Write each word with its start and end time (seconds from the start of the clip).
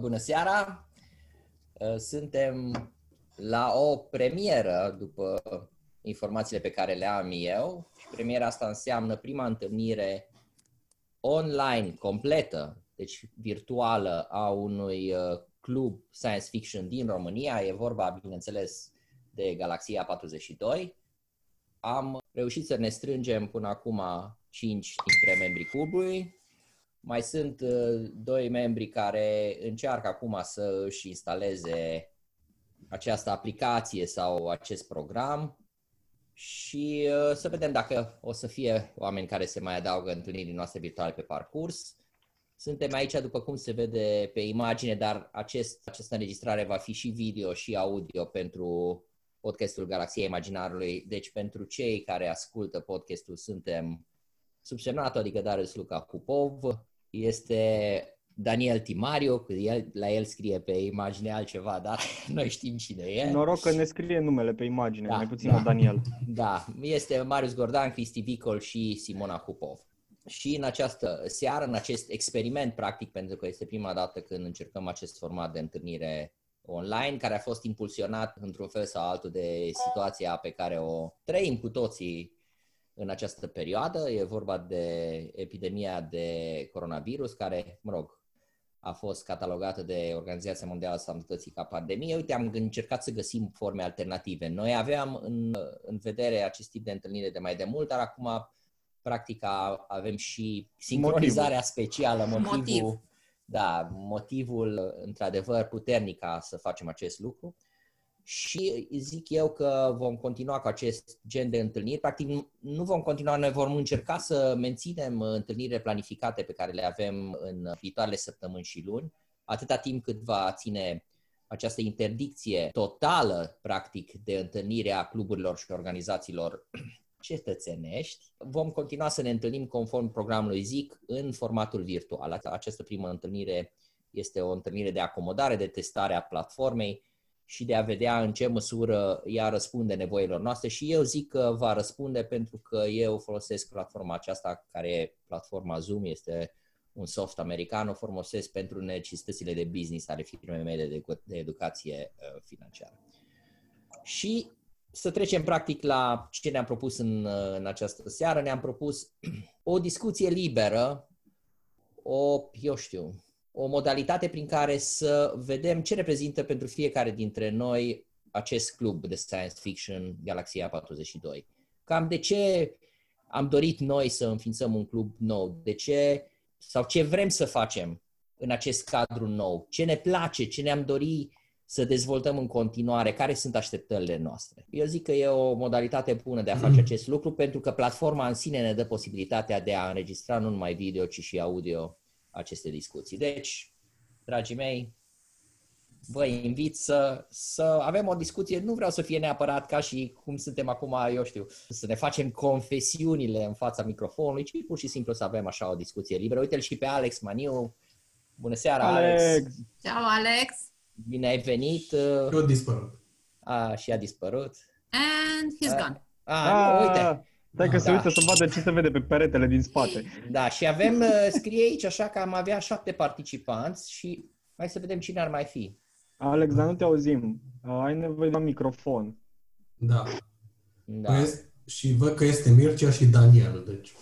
Bună 0.00 0.16
seara! 0.16 0.88
Uh, 1.72 1.96
suntem 1.96 2.72
la 3.36 3.72
o 3.74 3.96
premieră 3.96 4.96
după 4.98 5.42
informațiile 6.02 6.60
pe 6.60 6.70
care 6.70 6.94
le 6.94 7.06
am 7.06 7.28
eu 7.32 7.90
și 7.98 8.06
premiera 8.10 8.46
asta 8.46 8.66
înseamnă 8.66 9.16
prima 9.16 9.46
întâlnire 9.46 10.30
online 11.20 11.94
completă, 11.98 12.82
deci 12.94 13.24
virtuală, 13.34 14.26
a 14.30 14.50
unui 14.50 15.12
uh, 15.12 15.40
club 15.60 16.02
science 16.10 16.46
fiction 16.50 16.88
din 16.88 17.06
România. 17.06 17.62
E 17.62 17.72
vorba, 17.72 18.18
bineînțeles, 18.22 18.92
de 19.30 19.54
Galaxia 19.54 20.04
42. 20.04 20.96
Am 21.80 22.18
reușit 22.32 22.66
să 22.66 22.76
ne 22.76 22.88
strângem 22.88 23.46
până 23.46 23.68
acum 23.68 24.02
5 24.50 24.94
dintre 25.04 25.44
membrii 25.44 25.64
clubului, 25.64 26.39
mai 27.00 27.22
sunt 27.22 27.60
uh, 27.60 28.10
doi 28.14 28.48
membri 28.48 28.88
care 28.88 29.58
încearcă 29.62 30.08
acum 30.08 30.38
să 30.42 30.82
își 30.84 31.08
instaleze 31.08 32.10
această 32.88 33.30
aplicație 33.30 34.06
sau 34.06 34.48
acest 34.48 34.88
program 34.88 35.58
și 36.32 37.08
uh, 37.08 37.34
să 37.34 37.48
vedem 37.48 37.72
dacă 37.72 38.18
o 38.20 38.32
să 38.32 38.46
fie 38.46 38.92
oameni 38.96 39.26
care 39.26 39.44
se 39.44 39.60
mai 39.60 39.76
adaugă 39.76 40.12
întâlnirii 40.12 40.52
noastre 40.52 40.80
virtuale 40.80 41.12
pe 41.12 41.22
parcurs. 41.22 41.96
Suntem 42.56 42.92
aici, 42.92 43.12
după 43.12 43.40
cum 43.40 43.56
se 43.56 43.72
vede 43.72 44.30
pe 44.34 44.40
imagine, 44.40 44.94
dar 44.94 45.28
acest, 45.32 45.88
această 45.88 46.14
înregistrare 46.14 46.64
va 46.64 46.76
fi 46.76 46.92
și 46.92 47.08
video 47.08 47.52
și 47.52 47.76
audio 47.76 48.24
pentru 48.24 49.04
podcastul 49.40 49.86
Galaxia 49.86 50.24
Imaginarului. 50.24 51.04
Deci 51.08 51.32
pentru 51.32 51.64
cei 51.64 52.02
care 52.02 52.28
ascultă 52.28 52.80
podcastul 52.80 53.36
suntem 53.36 54.06
subsemnatul, 54.60 55.20
adică 55.20 55.40
Darius 55.40 55.74
Luca 55.74 56.00
Pupov, 56.00 56.60
este 57.10 58.04
Daniel 58.34 58.80
Timariu, 58.80 59.46
el, 59.48 59.86
la 59.92 60.10
el 60.10 60.24
scrie 60.24 60.60
pe 60.60 60.72
imagine 60.72 61.32
altceva, 61.32 61.80
dar 61.82 62.00
noi 62.34 62.48
știm 62.48 62.76
cine 62.76 63.04
e. 63.04 63.30
Noroc 63.30 63.60
că 63.60 63.70
ne 63.70 63.84
scrie 63.84 64.18
numele 64.18 64.52
pe 64.52 64.64
imagine, 64.64 65.08
da, 65.08 65.16
mai 65.16 65.26
puțin 65.26 65.50
da, 65.50 65.60
Daniel. 65.60 66.00
Da, 66.26 66.66
este 66.80 67.22
Marius 67.22 67.54
Gordan, 67.54 67.90
Cristi 67.90 68.20
Vicol 68.20 68.60
și 68.60 68.94
Simona 68.94 69.36
Hupov. 69.36 69.78
Și 70.26 70.56
în 70.56 70.62
această 70.62 71.22
seară, 71.26 71.64
în 71.64 71.74
acest 71.74 72.10
experiment, 72.10 72.74
practic, 72.74 73.10
pentru 73.10 73.36
că 73.36 73.46
este 73.46 73.64
prima 73.64 73.94
dată 73.94 74.20
când 74.20 74.44
încercăm 74.44 74.86
acest 74.86 75.18
format 75.18 75.52
de 75.52 75.58
întâlnire 75.58 76.34
online, 76.62 77.16
care 77.16 77.34
a 77.34 77.38
fost 77.38 77.64
impulsionat 77.64 78.36
într-un 78.40 78.68
fel 78.68 78.84
sau 78.84 79.08
altul 79.10 79.30
de 79.30 79.70
situația 79.86 80.36
pe 80.36 80.50
care 80.50 80.78
o 80.78 81.08
trăim 81.24 81.56
cu 81.56 81.68
toții 81.68 82.39
în 82.94 83.08
această 83.08 83.46
perioadă. 83.46 84.10
E 84.10 84.24
vorba 84.24 84.58
de 84.58 85.16
epidemia 85.34 86.00
de 86.00 86.68
coronavirus, 86.72 87.32
care, 87.32 87.78
mă 87.82 87.90
rog, 87.90 88.18
a 88.80 88.92
fost 88.92 89.24
catalogată 89.24 89.82
de 89.82 90.12
Organizația 90.14 90.66
Mondială 90.66 90.94
a 90.94 90.98
Sănătății 90.98 91.50
ca 91.50 91.64
pandemie. 91.64 92.16
Uite, 92.16 92.32
am 92.34 92.50
încercat 92.52 93.02
să 93.02 93.10
găsim 93.10 93.50
forme 93.54 93.82
alternative. 93.82 94.48
Noi 94.48 94.76
aveam 94.76 95.20
în, 95.22 95.54
în 95.82 95.98
vedere 95.98 96.42
acest 96.42 96.70
tip 96.70 96.84
de 96.84 96.90
întâlnire 96.90 97.30
de 97.30 97.38
mai 97.38 97.56
de 97.56 97.64
mult, 97.64 97.88
dar 97.88 97.98
acum, 97.98 98.28
practic, 99.02 99.44
avem 99.88 100.16
și 100.16 100.68
sincronizarea 100.76 101.42
motivul. 101.42 101.62
specială, 101.62 102.24
motivul, 102.24 102.56
Motiv. 102.56 103.00
da, 103.44 103.88
motivul, 103.92 104.94
într-adevăr, 105.04 105.64
puternic 105.64 106.18
ca 106.18 106.38
să 106.40 106.56
facem 106.56 106.88
acest 106.88 107.18
lucru 107.18 107.56
și 108.30 108.88
zic 108.98 109.28
eu 109.28 109.52
că 109.52 109.94
vom 109.98 110.16
continua 110.16 110.60
cu 110.60 110.68
acest 110.68 111.18
gen 111.26 111.50
de 111.50 111.60
întâlniri. 111.60 112.00
Practic, 112.00 112.28
nu 112.58 112.84
vom 112.84 113.00
continua, 113.00 113.36
noi 113.36 113.50
vom 113.50 113.74
încerca 113.74 114.18
să 114.18 114.54
menținem 114.58 115.20
întâlnirile 115.20 115.80
planificate 115.80 116.42
pe 116.42 116.52
care 116.52 116.72
le 116.72 116.84
avem 116.84 117.38
în 117.40 117.74
viitoarele 117.80 118.16
săptămâni 118.16 118.64
și 118.64 118.82
luni, 118.86 119.12
atâta 119.44 119.76
timp 119.76 120.02
cât 120.02 120.20
va 120.20 120.52
ține 120.52 121.04
această 121.46 121.80
interdicție 121.80 122.68
totală, 122.72 123.58
practic, 123.62 124.12
de 124.24 124.38
întâlnire 124.38 124.90
a 124.90 125.04
cluburilor 125.04 125.58
și 125.58 125.70
organizațiilor 125.70 126.66
cetățenești. 127.20 128.24
Vom 128.36 128.70
continua 128.70 129.08
să 129.08 129.22
ne 129.22 129.30
întâlnim 129.30 129.66
conform 129.66 130.10
programului 130.10 130.62
ZIC 130.62 131.00
în 131.06 131.32
formatul 131.32 131.82
virtual. 131.82 132.40
Această 132.44 132.82
primă 132.82 133.08
întâlnire 133.08 133.72
este 134.10 134.40
o 134.40 134.50
întâlnire 134.50 134.90
de 134.90 135.00
acomodare, 135.00 135.56
de 135.56 135.66
testare 135.66 136.14
a 136.14 136.22
platformei, 136.22 137.08
și 137.50 137.64
de 137.64 137.74
a 137.74 137.82
vedea 137.82 138.22
în 138.22 138.32
ce 138.32 138.46
măsură 138.46 139.22
ea 139.24 139.48
răspunde 139.48 139.94
nevoilor 139.94 140.40
noastre 140.40 140.68
și 140.68 140.92
eu 140.92 141.02
zic 141.02 141.28
că 141.28 141.54
va 141.58 141.72
răspunde 141.72 142.24
pentru 142.24 142.58
că 142.58 142.76
eu 142.76 143.18
folosesc 143.18 143.68
platforma 143.68 144.14
aceasta 144.14 144.66
care 144.72 144.92
e 144.92 145.14
platforma 145.26 145.78
Zoom, 145.78 146.04
este 146.04 146.54
un 146.92 147.06
soft 147.06 147.38
american, 147.38 147.88
o 147.88 147.92
folosesc 147.92 148.50
pentru 148.50 148.80
necesitățile 148.80 149.54
de 149.54 149.64
business 149.64 150.08
ale 150.08 150.22
firmei 150.22 150.62
mele 150.62 150.86
de, 150.86 151.02
de 151.24 151.36
educație 151.36 152.12
uh, 152.16 152.42
financiară. 152.44 152.98
Și 154.02 154.50
să 154.90 155.10
trecem 155.10 155.44
practic 155.44 155.82
la 155.82 156.28
ce 156.30 156.50
ne-am 156.50 156.64
propus 156.64 156.98
în, 156.98 157.24
uh, 157.24 157.56
în 157.56 157.66
această 157.66 158.08
seară. 158.08 158.40
Ne-am 158.40 158.60
propus 158.60 159.10
o 159.62 159.78
discuție 159.78 160.28
liberă, 160.28 161.08
o, 162.02 162.50
eu 162.60 162.74
știu, 162.74 163.14
o 163.52 163.66
modalitate 163.66 164.28
prin 164.28 164.46
care 164.46 164.78
să 164.78 165.32
vedem 165.36 165.82
ce 165.82 165.94
reprezintă 165.94 166.42
pentru 166.42 166.66
fiecare 166.66 167.10
dintre 167.10 167.50
noi 167.50 168.06
acest 168.30 168.76
club 168.76 169.06
de 169.06 169.14
science 169.14 169.54
fiction 169.60 170.16
Galaxia 170.24 170.68
42. 170.68 171.46
Cam 171.84 172.08
de 172.08 172.18
ce 172.18 172.74
am 173.26 173.48
dorit 173.48 173.78
noi 173.78 174.08
să 174.08 174.26
înființăm 174.26 174.74
un 174.74 174.86
club 174.86 175.14
nou, 175.18 175.60
de 175.62 175.72
ce 175.72 176.24
sau 176.58 176.84
ce 176.84 177.02
vrem 177.02 177.28
să 177.28 177.44
facem 177.44 178.02
în 178.36 178.50
acest 178.50 178.88
cadru 178.88 179.26
nou, 179.26 179.66
ce 179.70 179.84
ne 179.84 179.96
place, 179.96 180.44
ce 180.44 180.62
ne-am 180.62 180.84
dorit 180.84 181.32
să 181.64 181.84
dezvoltăm 181.84 182.38
în 182.38 182.46
continuare, 182.46 183.12
care 183.12 183.34
sunt 183.34 183.56
așteptările 183.56 184.16
noastre. 184.16 184.66
Eu 184.70 184.84
zic 184.84 185.02
că 185.02 185.12
e 185.12 185.26
o 185.26 185.54
modalitate 185.54 186.12
bună 186.12 186.42
de 186.42 186.50
a 186.50 186.56
face 186.56 186.80
acest 186.80 187.06
lucru 187.06 187.32
pentru 187.32 187.60
că 187.60 187.70
platforma 187.70 188.28
în 188.28 188.34
sine 188.34 188.60
ne 188.60 188.74
dă 188.74 188.84
posibilitatea 188.84 189.60
de 189.60 189.74
a 189.74 189.88
înregistra 189.88 190.38
nu 190.38 190.48
numai 190.48 190.74
video, 190.74 191.06
ci 191.06 191.20
și 191.20 191.40
audio 191.40 191.99
aceste 192.30 192.70
discuții. 192.70 193.18
Deci, 193.18 193.72
dragii 194.24 194.54
mei, 194.54 194.94
vă 196.08 196.24
invit 196.26 196.76
să, 196.76 197.26
să 197.28 197.62
avem 197.62 198.06
o 198.06 198.14
discuție, 198.14 198.58
nu 198.58 198.74
vreau 198.74 198.90
să 198.90 199.02
fie 199.02 199.18
neapărat 199.18 199.66
ca 199.66 199.80
și 199.80 200.16
cum 200.24 200.36
suntem 200.36 200.68
acum, 200.68 200.96
eu 201.14 201.24
știu, 201.24 201.46
să 201.68 201.86
ne 201.86 201.94
facem 201.94 202.30
confesiunile 202.30 203.44
în 203.44 203.54
fața 203.54 203.82
microfonului, 203.82 204.44
ci 204.44 204.64
pur 204.66 204.78
și 204.78 204.86
simplu 204.86 205.12
să 205.12 205.24
avem 205.24 205.46
așa 205.46 205.70
o 205.70 205.74
discuție 205.74 206.16
liberă. 206.16 206.40
Uite-l 206.40 206.60
și 206.60 206.76
pe 206.76 206.86
Alex 206.86 207.18
Maniu. 207.18 207.74
Bună 208.34 208.54
seara, 208.54 208.84
Alex! 208.84 209.22
Alex. 209.22 209.50
Ciao, 209.82 210.02
Alex! 210.04 210.54
Bine 211.08 211.28
ai 211.28 211.38
venit! 211.38 211.92
Eu 212.32 212.42
dispărut. 212.46 212.98
A, 213.40 213.74
și 213.74 213.92
a 213.92 213.96
dispărut. 213.96 214.56
And 214.90 215.52
he's 215.52 215.82
gone. 215.82 216.04
A, 216.22 216.78
a, 216.78 216.82
uite, 216.82 217.29
Stai 217.52 217.68
că 217.68 217.76
da. 217.76 217.82
se 217.82 217.90
uită 217.90 218.08
să 218.08 218.20
vadă 218.26 218.52
ce 218.52 218.60
se 218.60 218.70
vede 218.70 218.90
pe 218.90 219.00
peretele 219.00 219.46
din 219.46 219.62
spate. 219.62 220.04
Da, 220.30 220.48
și 220.48 220.66
avem, 220.66 221.00
uh, 221.00 221.28
scrie 221.30 221.62
aici 221.62 221.84
așa 221.84 222.08
că 222.08 222.18
am 222.18 222.34
avea 222.34 222.58
șapte 222.58 222.92
participanți 222.92 223.92
și 223.92 224.24
hai 224.56 224.68
să 224.68 224.78
vedem 224.78 224.98
cine 224.98 225.20
ar 225.20 225.28
mai 225.28 225.44
fi. 225.44 225.78
Alex, 226.16 226.54
dar 226.54 226.66
nu 226.66 226.74
te 226.74 226.84
auzim. 226.84 227.40
Uh, 227.64 227.82
ai 227.84 227.96
nevoie 227.96 228.30
de 228.30 228.36
un 228.36 228.44
microfon. 228.44 229.16
Da. 229.76 230.04
da. 230.84 231.12
Păi, 231.12 231.28
și 231.66 231.94
văd 231.94 232.14
că 232.14 232.24
este 232.24 232.50
Mircea 232.50 232.90
și 232.90 233.04
Daniel, 233.04 233.64
deci... 233.66 233.92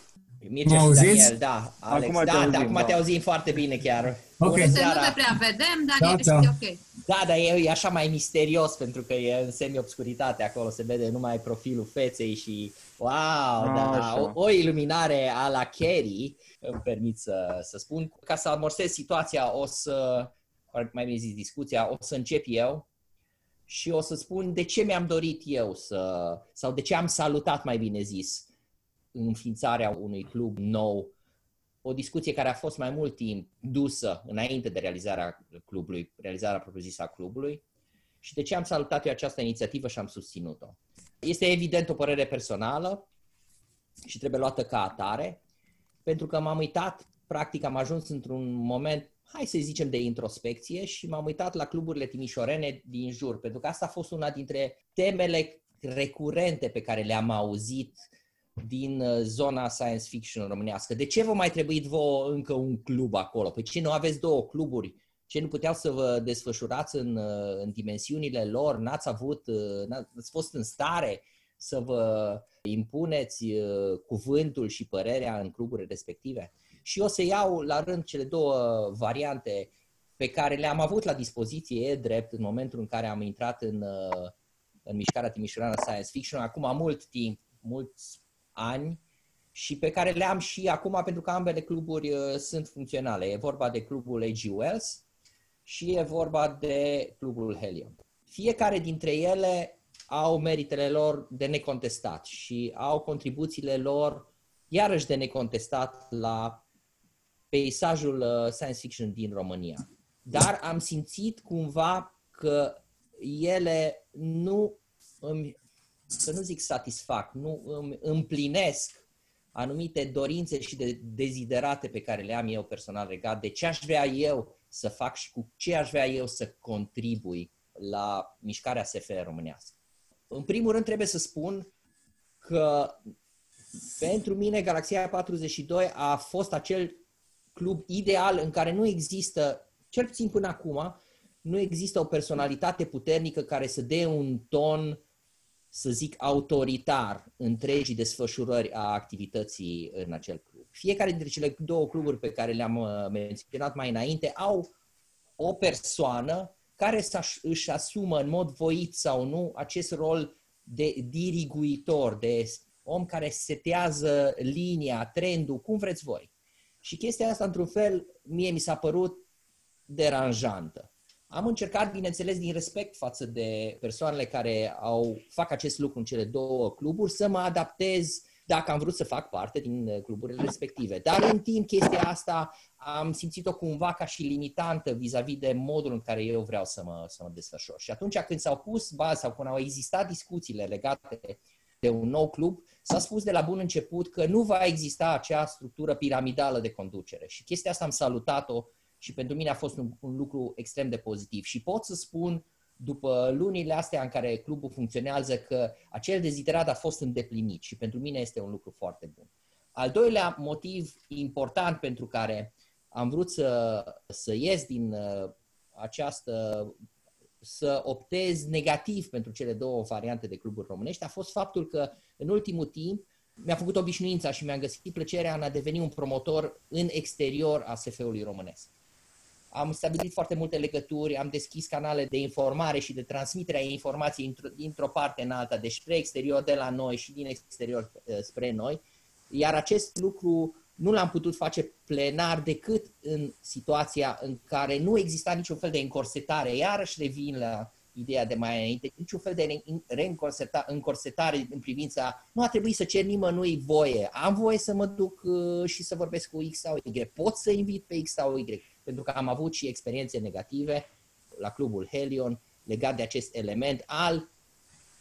Mircea 0.48 0.78
și 0.78 0.94
Daniel, 0.94 1.36
da. 1.38 1.74
Alex, 1.80 2.08
acum 2.08 2.24
da, 2.24 2.30
te 2.32 2.36
auzim, 2.36 2.50
da, 2.50 2.58
acum 2.58 2.74
da. 2.74 2.84
te 2.84 2.92
auzim 2.92 3.20
foarte 3.20 3.50
bine 3.50 3.76
chiar. 3.76 4.16
Ok. 4.38 4.56
nu 4.58 4.72
te 4.72 5.12
prea 5.14 5.36
vedem, 5.38 5.78
dar 5.86 5.96
da, 6.00 6.12
ești 6.12 6.26
da. 6.26 6.38
ok. 6.38 6.78
Da, 7.08 7.24
dar 7.26 7.36
e, 7.36 7.62
e 7.62 7.70
așa 7.70 7.88
mai 7.88 8.08
misterios 8.08 8.74
pentru 8.74 9.02
că 9.02 9.14
e 9.14 9.44
în 9.44 9.50
semi-obscuritate 9.50 10.42
acolo, 10.42 10.70
se 10.70 10.82
vede 10.82 11.08
numai 11.08 11.40
profilul 11.40 11.86
feței 11.86 12.34
și 12.34 12.72
wow, 12.98 13.10
a, 13.10 13.72
da, 13.74 13.98
da, 13.98 14.20
o, 14.20 14.42
o 14.42 14.50
iluminare 14.50 15.28
a 15.28 15.48
la 15.48 15.64
Kerry, 15.64 16.36
îmi 16.60 16.80
permit 16.80 17.18
să, 17.18 17.60
să 17.62 17.78
spun. 17.78 18.12
Ca 18.24 18.36
să 18.36 18.48
amorsez 18.48 18.90
situația, 18.90 19.56
o 19.56 19.66
să, 19.66 20.26
mai 20.92 21.04
bine 21.04 21.16
zis 21.16 21.34
discuția, 21.34 21.90
o 21.92 21.96
să 22.00 22.14
încep 22.14 22.44
eu 22.46 22.88
și 23.64 23.90
o 23.90 24.00
să 24.00 24.14
spun 24.14 24.54
de 24.54 24.62
ce 24.62 24.82
mi-am 24.82 25.06
dorit 25.06 25.42
eu 25.44 25.74
să, 25.74 26.30
sau 26.52 26.72
de 26.72 26.80
ce 26.80 26.94
am 26.94 27.06
salutat, 27.06 27.64
mai 27.64 27.78
bine 27.78 28.02
zis, 28.02 28.46
înființarea 29.12 29.90
unui 30.00 30.22
club 30.24 30.58
nou 30.58 31.12
o 31.88 31.92
discuție 31.92 32.32
care 32.32 32.48
a 32.48 32.54
fost 32.54 32.78
mai 32.78 32.90
mult 32.90 33.16
timp 33.16 33.50
dusă 33.60 34.22
înainte 34.26 34.68
de 34.68 34.78
realizarea 34.78 35.46
clubului, 35.64 36.12
realizarea 36.16 36.60
propriu-zisă 36.60 37.02
a 37.02 37.06
clubului 37.06 37.62
și 38.20 38.34
de 38.34 38.42
ce 38.42 38.54
am 38.54 38.64
salutat 38.64 39.06
eu 39.06 39.12
această 39.12 39.40
inițiativă 39.40 39.88
și 39.88 39.98
am 39.98 40.06
susținut-o. 40.06 40.66
Este 41.18 41.46
evident 41.46 41.88
o 41.88 41.94
părere 41.94 42.26
personală 42.26 43.08
și 44.06 44.18
trebuie 44.18 44.40
luată 44.40 44.64
ca 44.64 44.82
atare, 44.82 45.42
pentru 46.02 46.26
că 46.26 46.40
m-am 46.40 46.58
uitat, 46.58 47.08
practic 47.26 47.64
am 47.64 47.76
ajuns 47.76 48.08
într-un 48.08 48.52
moment, 48.52 49.10
hai 49.22 49.46
să 49.46 49.58
zicem, 49.60 49.90
de 49.90 50.00
introspecție 50.00 50.84
și 50.84 51.06
m-am 51.06 51.24
uitat 51.24 51.54
la 51.54 51.64
cluburile 51.64 52.06
timișorene 52.06 52.82
din 52.84 53.12
jur, 53.12 53.40
pentru 53.40 53.60
că 53.60 53.66
asta 53.66 53.84
a 53.84 53.88
fost 53.88 54.10
una 54.10 54.30
dintre 54.30 54.76
temele 54.92 55.62
recurente 55.80 56.68
pe 56.68 56.80
care 56.80 57.02
le-am 57.02 57.30
auzit 57.30 57.98
din 58.66 59.00
uh, 59.00 59.20
zona 59.22 59.68
science 59.68 60.04
fiction 60.08 60.48
românească. 60.48 60.94
De 60.94 61.06
ce 61.06 61.22
vă 61.22 61.32
mai 61.32 61.50
trebuit 61.50 61.84
vouă 61.84 62.30
încă 62.30 62.52
un 62.52 62.82
club 62.82 63.14
acolo? 63.14 63.50
Păi 63.50 63.62
ce 63.62 63.80
nu 63.80 63.90
aveți 63.90 64.20
două 64.20 64.44
cluburi 64.46 64.94
ce 65.26 65.40
nu 65.40 65.48
puteau 65.48 65.74
să 65.74 65.90
vă 65.90 66.20
desfășurați 66.24 66.96
în, 66.96 67.16
în 67.62 67.70
dimensiunile 67.70 68.44
lor, 68.44 68.78
n-ați 68.78 69.08
avut, 69.08 69.46
n-ați 69.86 70.30
fost 70.30 70.54
în 70.54 70.62
stare 70.62 71.22
să 71.56 71.80
vă 71.80 72.34
impuneți 72.62 73.46
cuvântul 74.06 74.68
și 74.68 74.88
părerea 74.88 75.40
în 75.40 75.50
cluburile 75.50 75.88
respective? 75.88 76.52
Și 76.82 77.00
o 77.00 77.06
să 77.06 77.22
iau 77.22 77.60
la 77.60 77.82
rând 77.82 78.04
cele 78.04 78.24
două 78.24 78.90
variante 78.96 79.70
pe 80.16 80.28
care 80.28 80.56
le-am 80.56 80.80
avut 80.80 81.02
la 81.02 81.14
dispoziție, 81.14 81.88
e 81.88 81.96
drept, 81.96 82.32
în 82.32 82.42
momentul 82.42 82.78
în 82.78 82.86
care 82.86 83.06
am 83.06 83.20
intrat 83.20 83.62
în, 83.62 83.84
în 84.82 84.96
mișcarea 84.96 85.30
Timișoara 85.30 85.76
Science 85.76 86.08
Fiction, 86.10 86.40
acum 86.40 86.76
mult 86.76 87.06
timp, 87.06 87.40
mulți 87.60 88.20
ani, 88.58 89.00
și 89.58 89.78
pe 89.78 89.90
care 89.90 90.10
le 90.10 90.24
am 90.24 90.38
și 90.38 90.68
acum 90.68 91.02
pentru 91.04 91.22
că 91.22 91.30
ambele 91.30 91.60
cluburi 91.60 92.10
uh, 92.12 92.36
sunt 92.36 92.68
funcționale. 92.68 93.24
E 93.24 93.36
vorba 93.36 93.70
de 93.70 93.84
clubul 93.84 94.22
AG 94.22 94.56
Wells 94.56 95.04
și 95.62 95.94
e 95.94 96.02
vorba 96.02 96.56
de 96.60 97.14
clubul 97.18 97.56
Helium. 97.56 97.96
Fiecare 98.24 98.78
dintre 98.78 99.14
ele 99.14 99.80
au 100.06 100.38
meritele 100.38 100.88
lor 100.88 101.26
de 101.30 101.46
necontestat 101.46 102.26
și 102.26 102.72
au 102.74 103.00
contribuțiile 103.00 103.76
lor 103.76 104.32
iarăși 104.68 105.06
de 105.06 105.14
necontestat 105.14 106.06
la 106.10 106.66
peisajul 107.48 108.20
uh, 108.20 108.52
science 108.52 108.78
fiction 108.78 109.12
din 109.12 109.32
România. 109.32 109.90
Dar 110.22 110.60
am 110.62 110.78
simțit 110.78 111.40
cumva 111.40 112.20
că 112.30 112.74
ele 113.20 114.08
nu 114.12 114.78
îmi, 115.20 115.56
să 116.08 116.32
nu 116.32 116.40
zic 116.40 116.60
satisfac, 116.60 117.32
nu 117.34 117.62
îmi 117.64 117.98
împlinesc 118.00 119.06
anumite 119.52 120.04
dorințe 120.04 120.60
și 120.60 120.76
de 120.76 121.00
deziderate 121.02 121.88
pe 121.88 122.00
care 122.00 122.22
le 122.22 122.34
am 122.34 122.46
eu 122.48 122.64
personal 122.64 123.08
legat 123.08 123.40
de 123.40 123.48
ce 123.48 123.66
aș 123.66 123.78
vrea 123.82 124.06
eu 124.06 124.56
să 124.68 124.88
fac 124.88 125.16
și 125.16 125.30
cu 125.30 125.52
ce 125.56 125.74
aș 125.74 125.90
vrea 125.90 126.08
eu 126.08 126.26
să 126.26 126.54
contribui 126.58 127.52
la 127.72 128.36
mișcarea 128.40 128.84
SF 128.84 129.10
românească. 129.24 129.76
În 130.26 130.42
primul 130.42 130.72
rând 130.72 130.84
trebuie 130.84 131.06
să 131.06 131.18
spun 131.18 131.72
că 132.38 132.94
pentru 133.98 134.34
mine 134.34 134.62
Galaxia 134.62 135.08
42 135.08 135.90
a 135.94 136.16
fost 136.16 136.52
acel 136.52 136.96
club 137.52 137.84
ideal 137.86 138.40
în 138.42 138.50
care 138.50 138.72
nu 138.72 138.86
există, 138.86 139.70
cel 139.88 140.06
puțin 140.06 140.28
până 140.28 140.46
acum, 140.46 141.00
nu 141.40 141.58
există 141.58 142.00
o 142.00 142.04
personalitate 142.04 142.84
puternică 142.84 143.42
care 143.42 143.66
să 143.66 143.82
dea 143.82 144.08
un 144.08 144.38
ton 144.38 144.98
să 145.68 145.90
zic, 145.90 146.14
autoritar 146.18 147.32
întregii 147.36 147.94
desfășurări 147.94 148.72
a 148.72 148.80
activității 148.80 149.90
în 149.94 150.12
acel 150.12 150.42
club. 150.50 150.66
Fiecare 150.70 151.10
dintre 151.10 151.28
cele 151.28 151.56
două 151.58 151.88
cluburi 151.88 152.18
pe 152.18 152.32
care 152.32 152.52
le-am 152.52 152.76
uh, 152.76 152.88
menționat 153.10 153.74
mai 153.74 153.88
înainte 153.88 154.30
au 154.30 154.70
o 155.36 155.52
persoană 155.52 156.52
care 156.74 157.04
își 157.42 157.70
asumă 157.70 158.20
în 158.20 158.28
mod 158.28 158.50
voit 158.50 158.94
sau 158.94 159.24
nu 159.24 159.52
acest 159.54 159.92
rol 159.92 160.36
de 160.62 160.94
diriguitor, 161.08 162.14
de 162.14 162.44
om 162.82 163.04
care 163.04 163.28
setează 163.28 164.34
linia, 164.36 165.10
trendul, 165.14 165.60
cum 165.60 165.76
vreți 165.76 166.04
voi. 166.04 166.30
Și 166.80 166.96
chestia 166.96 167.28
asta, 167.28 167.44
într-un 167.44 167.66
fel, 167.66 168.06
mie 168.22 168.50
mi 168.50 168.58
s-a 168.58 168.76
părut 168.76 169.26
deranjantă. 169.84 170.92
Am 171.30 171.46
încercat, 171.46 171.92
bineînțeles, 171.92 172.38
din 172.38 172.52
respect 172.52 172.96
față 172.96 173.26
de 173.26 173.76
persoanele 173.80 174.24
care 174.24 174.76
au 174.80 175.20
fac 175.30 175.50
acest 175.50 175.78
lucru 175.78 175.98
în 175.98 176.04
cele 176.04 176.24
două 176.24 176.74
cluburi, 176.74 177.10
să 177.10 177.28
mă 177.28 177.38
adaptez 177.38 178.22
dacă 178.44 178.70
am 178.70 178.78
vrut 178.78 178.94
să 178.94 179.04
fac 179.04 179.28
parte 179.28 179.60
din 179.60 180.02
cluburile 180.02 180.42
respective. 180.42 180.98
Dar 180.98 181.22
în 181.22 181.40
timp 181.40 181.66
chestia 181.66 182.00
asta 182.02 182.50
am 182.76 183.12
simțit-o 183.12 183.54
cumva 183.54 183.92
ca 183.92 184.04
și 184.04 184.22
limitantă 184.22 184.92
vis-a-vis 184.92 185.38
de 185.38 185.52
modul 185.52 185.92
în 185.92 186.00
care 186.00 186.22
eu 186.22 186.40
vreau 186.40 186.64
să 186.64 186.82
mă, 186.84 187.04
să 187.08 187.22
mă 187.22 187.30
desfășor. 187.34 187.80
Și 187.80 187.90
atunci 187.90 188.18
când 188.18 188.40
s-au 188.40 188.56
pus 188.56 188.90
baza 188.90 189.14
sau 189.14 189.34
când 189.34 189.48
au 189.48 189.58
existat 189.58 190.08
discuțiile 190.08 190.64
legate 190.64 191.38
de 191.80 191.88
un 191.88 192.08
nou 192.08 192.30
club, 192.30 192.58
s-a 192.82 192.98
spus 192.98 193.24
de 193.24 193.30
la 193.30 193.40
bun 193.40 193.58
început 193.58 194.10
că 194.10 194.26
nu 194.26 194.42
va 194.42 194.64
exista 194.64 195.12
acea 195.12 195.46
structură 195.46 195.94
piramidală 195.94 196.60
de 196.60 196.70
conducere. 196.70 197.26
Și 197.26 197.44
chestia 197.44 197.70
asta 197.70 197.84
am 197.84 197.90
salutat-o 197.90 198.64
și 198.98 199.14
pentru 199.14 199.36
mine 199.36 199.50
a 199.50 199.54
fost 199.54 199.76
un, 199.76 199.90
un 200.00 200.16
lucru 200.16 200.52
extrem 200.56 200.88
de 200.88 200.96
pozitiv. 200.96 201.44
Și 201.44 201.62
pot 201.62 201.84
să 201.84 201.94
spun, 201.94 202.44
după 202.76 203.30
lunile 203.36 203.72
astea 203.72 204.02
în 204.02 204.08
care 204.08 204.36
clubul 204.36 204.70
funcționează, 204.70 205.38
că 205.38 205.72
acel 205.90 206.20
deziderat 206.20 206.68
a 206.68 206.74
fost 206.74 207.00
îndeplinit 207.00 207.62
și 207.62 207.76
pentru 207.76 207.98
mine 207.98 208.18
este 208.18 208.40
un 208.40 208.50
lucru 208.50 208.70
foarte 208.70 209.06
bun. 209.14 209.30
Al 209.70 209.90
doilea 209.90 210.36
motiv 210.38 210.94
important 211.08 211.78
pentru 211.78 212.06
care 212.06 212.54
am 212.88 213.08
vrut 213.08 213.30
să, 213.30 213.84
să 214.06 214.34
ies 214.34 214.64
din 214.64 214.92
uh, 214.92 215.30
această, 215.70 216.66
să 217.40 217.82
optez 217.84 218.46
negativ 218.46 219.08
pentru 219.08 219.32
cele 219.32 219.52
două 219.52 219.82
variante 219.82 220.26
de 220.26 220.36
cluburi 220.36 220.66
românești 220.66 221.04
a 221.04 221.08
fost 221.08 221.30
faptul 221.30 221.66
că 221.66 221.90
în 222.16 222.28
ultimul 222.28 222.66
timp 222.66 223.06
mi-a 223.34 223.56
făcut 223.56 223.76
obișnuința 223.76 224.30
și 224.30 224.44
mi-am 224.44 224.58
găsit 224.58 224.92
plăcerea 224.92 225.34
în 225.34 225.42
a 225.42 225.50
deveni 225.50 225.80
un 225.80 225.88
promotor 225.88 226.60
în 226.68 226.88
exterior 226.90 227.62
a 227.66 227.74
SF-ului 227.74 228.22
românesc 228.22 228.70
am 229.48 229.72
stabilit 229.72 230.12
foarte 230.12 230.34
multe 230.34 230.56
legături, 230.56 231.16
am 231.16 231.28
deschis 231.28 231.66
canale 231.66 232.04
de 232.04 232.18
informare 232.18 232.78
și 232.78 232.92
de 232.92 233.02
transmitere 233.02 233.58
a 233.58 233.60
informației 233.60 234.34
dintr-o 234.56 234.88
parte 234.88 235.22
în 235.22 235.30
alta, 235.30 235.56
deci 235.56 235.72
spre 235.72 235.96
exterior 235.96 236.42
de 236.42 236.54
la 236.54 236.70
noi 236.70 236.96
și 236.96 237.12
din 237.12 237.26
exterior 237.26 237.92
uh, 238.04 238.18
spre 238.20 238.50
noi. 238.50 238.80
Iar 239.28 239.54
acest 239.54 240.00
lucru 240.00 240.54
nu 240.74 240.92
l-am 240.92 241.10
putut 241.10 241.36
face 241.36 241.72
plenar 241.84 242.40
decât 242.40 242.86
în 243.00 243.34
situația 243.40 244.18
în 244.22 244.38
care 244.44 244.78
nu 244.78 244.98
exista 244.98 245.32
niciun 245.32 245.56
fel 245.56 245.70
de 245.70 245.78
încorsetare. 245.78 246.56
Iarăși 246.56 247.02
revin 247.02 247.38
la 247.38 247.72
ideea 247.92 248.24
de 248.24 248.34
mai 248.34 248.56
înainte, 248.56 248.92
niciun 248.96 249.18
fel 249.18 249.34
de 249.34 249.62
reîncorsetare 249.86 251.46
în 251.50 251.58
privința 251.58 252.28
nu 252.32 252.42
a 252.42 252.48
trebuit 252.48 252.74
să 252.74 252.84
cer 252.84 253.04
nimănui 253.04 253.62
voie. 253.66 254.08
Am 254.12 254.34
voie 254.34 254.58
să 254.58 254.74
mă 254.74 254.86
duc 254.86 255.20
uh, 255.24 255.68
și 255.68 255.82
să 255.82 255.94
vorbesc 255.94 256.30
cu 256.30 256.48
X 256.50 256.58
sau 256.58 256.76
Y. 256.82 257.04
Pot 257.04 257.36
să 257.36 257.50
invit 257.50 257.84
pe 257.84 258.02
X 258.02 258.12
sau 258.12 258.36
Y 258.36 258.62
pentru 258.88 259.06
că 259.06 259.10
am 259.10 259.28
avut 259.28 259.54
și 259.54 259.66
experiențe 259.66 260.18
negative 260.18 260.84
la 261.36 261.50
clubul 261.50 261.88
Helion 261.92 262.40
legat 262.62 262.96
de 262.96 263.02
acest 263.02 263.36
element 263.36 263.82
al 263.86 264.28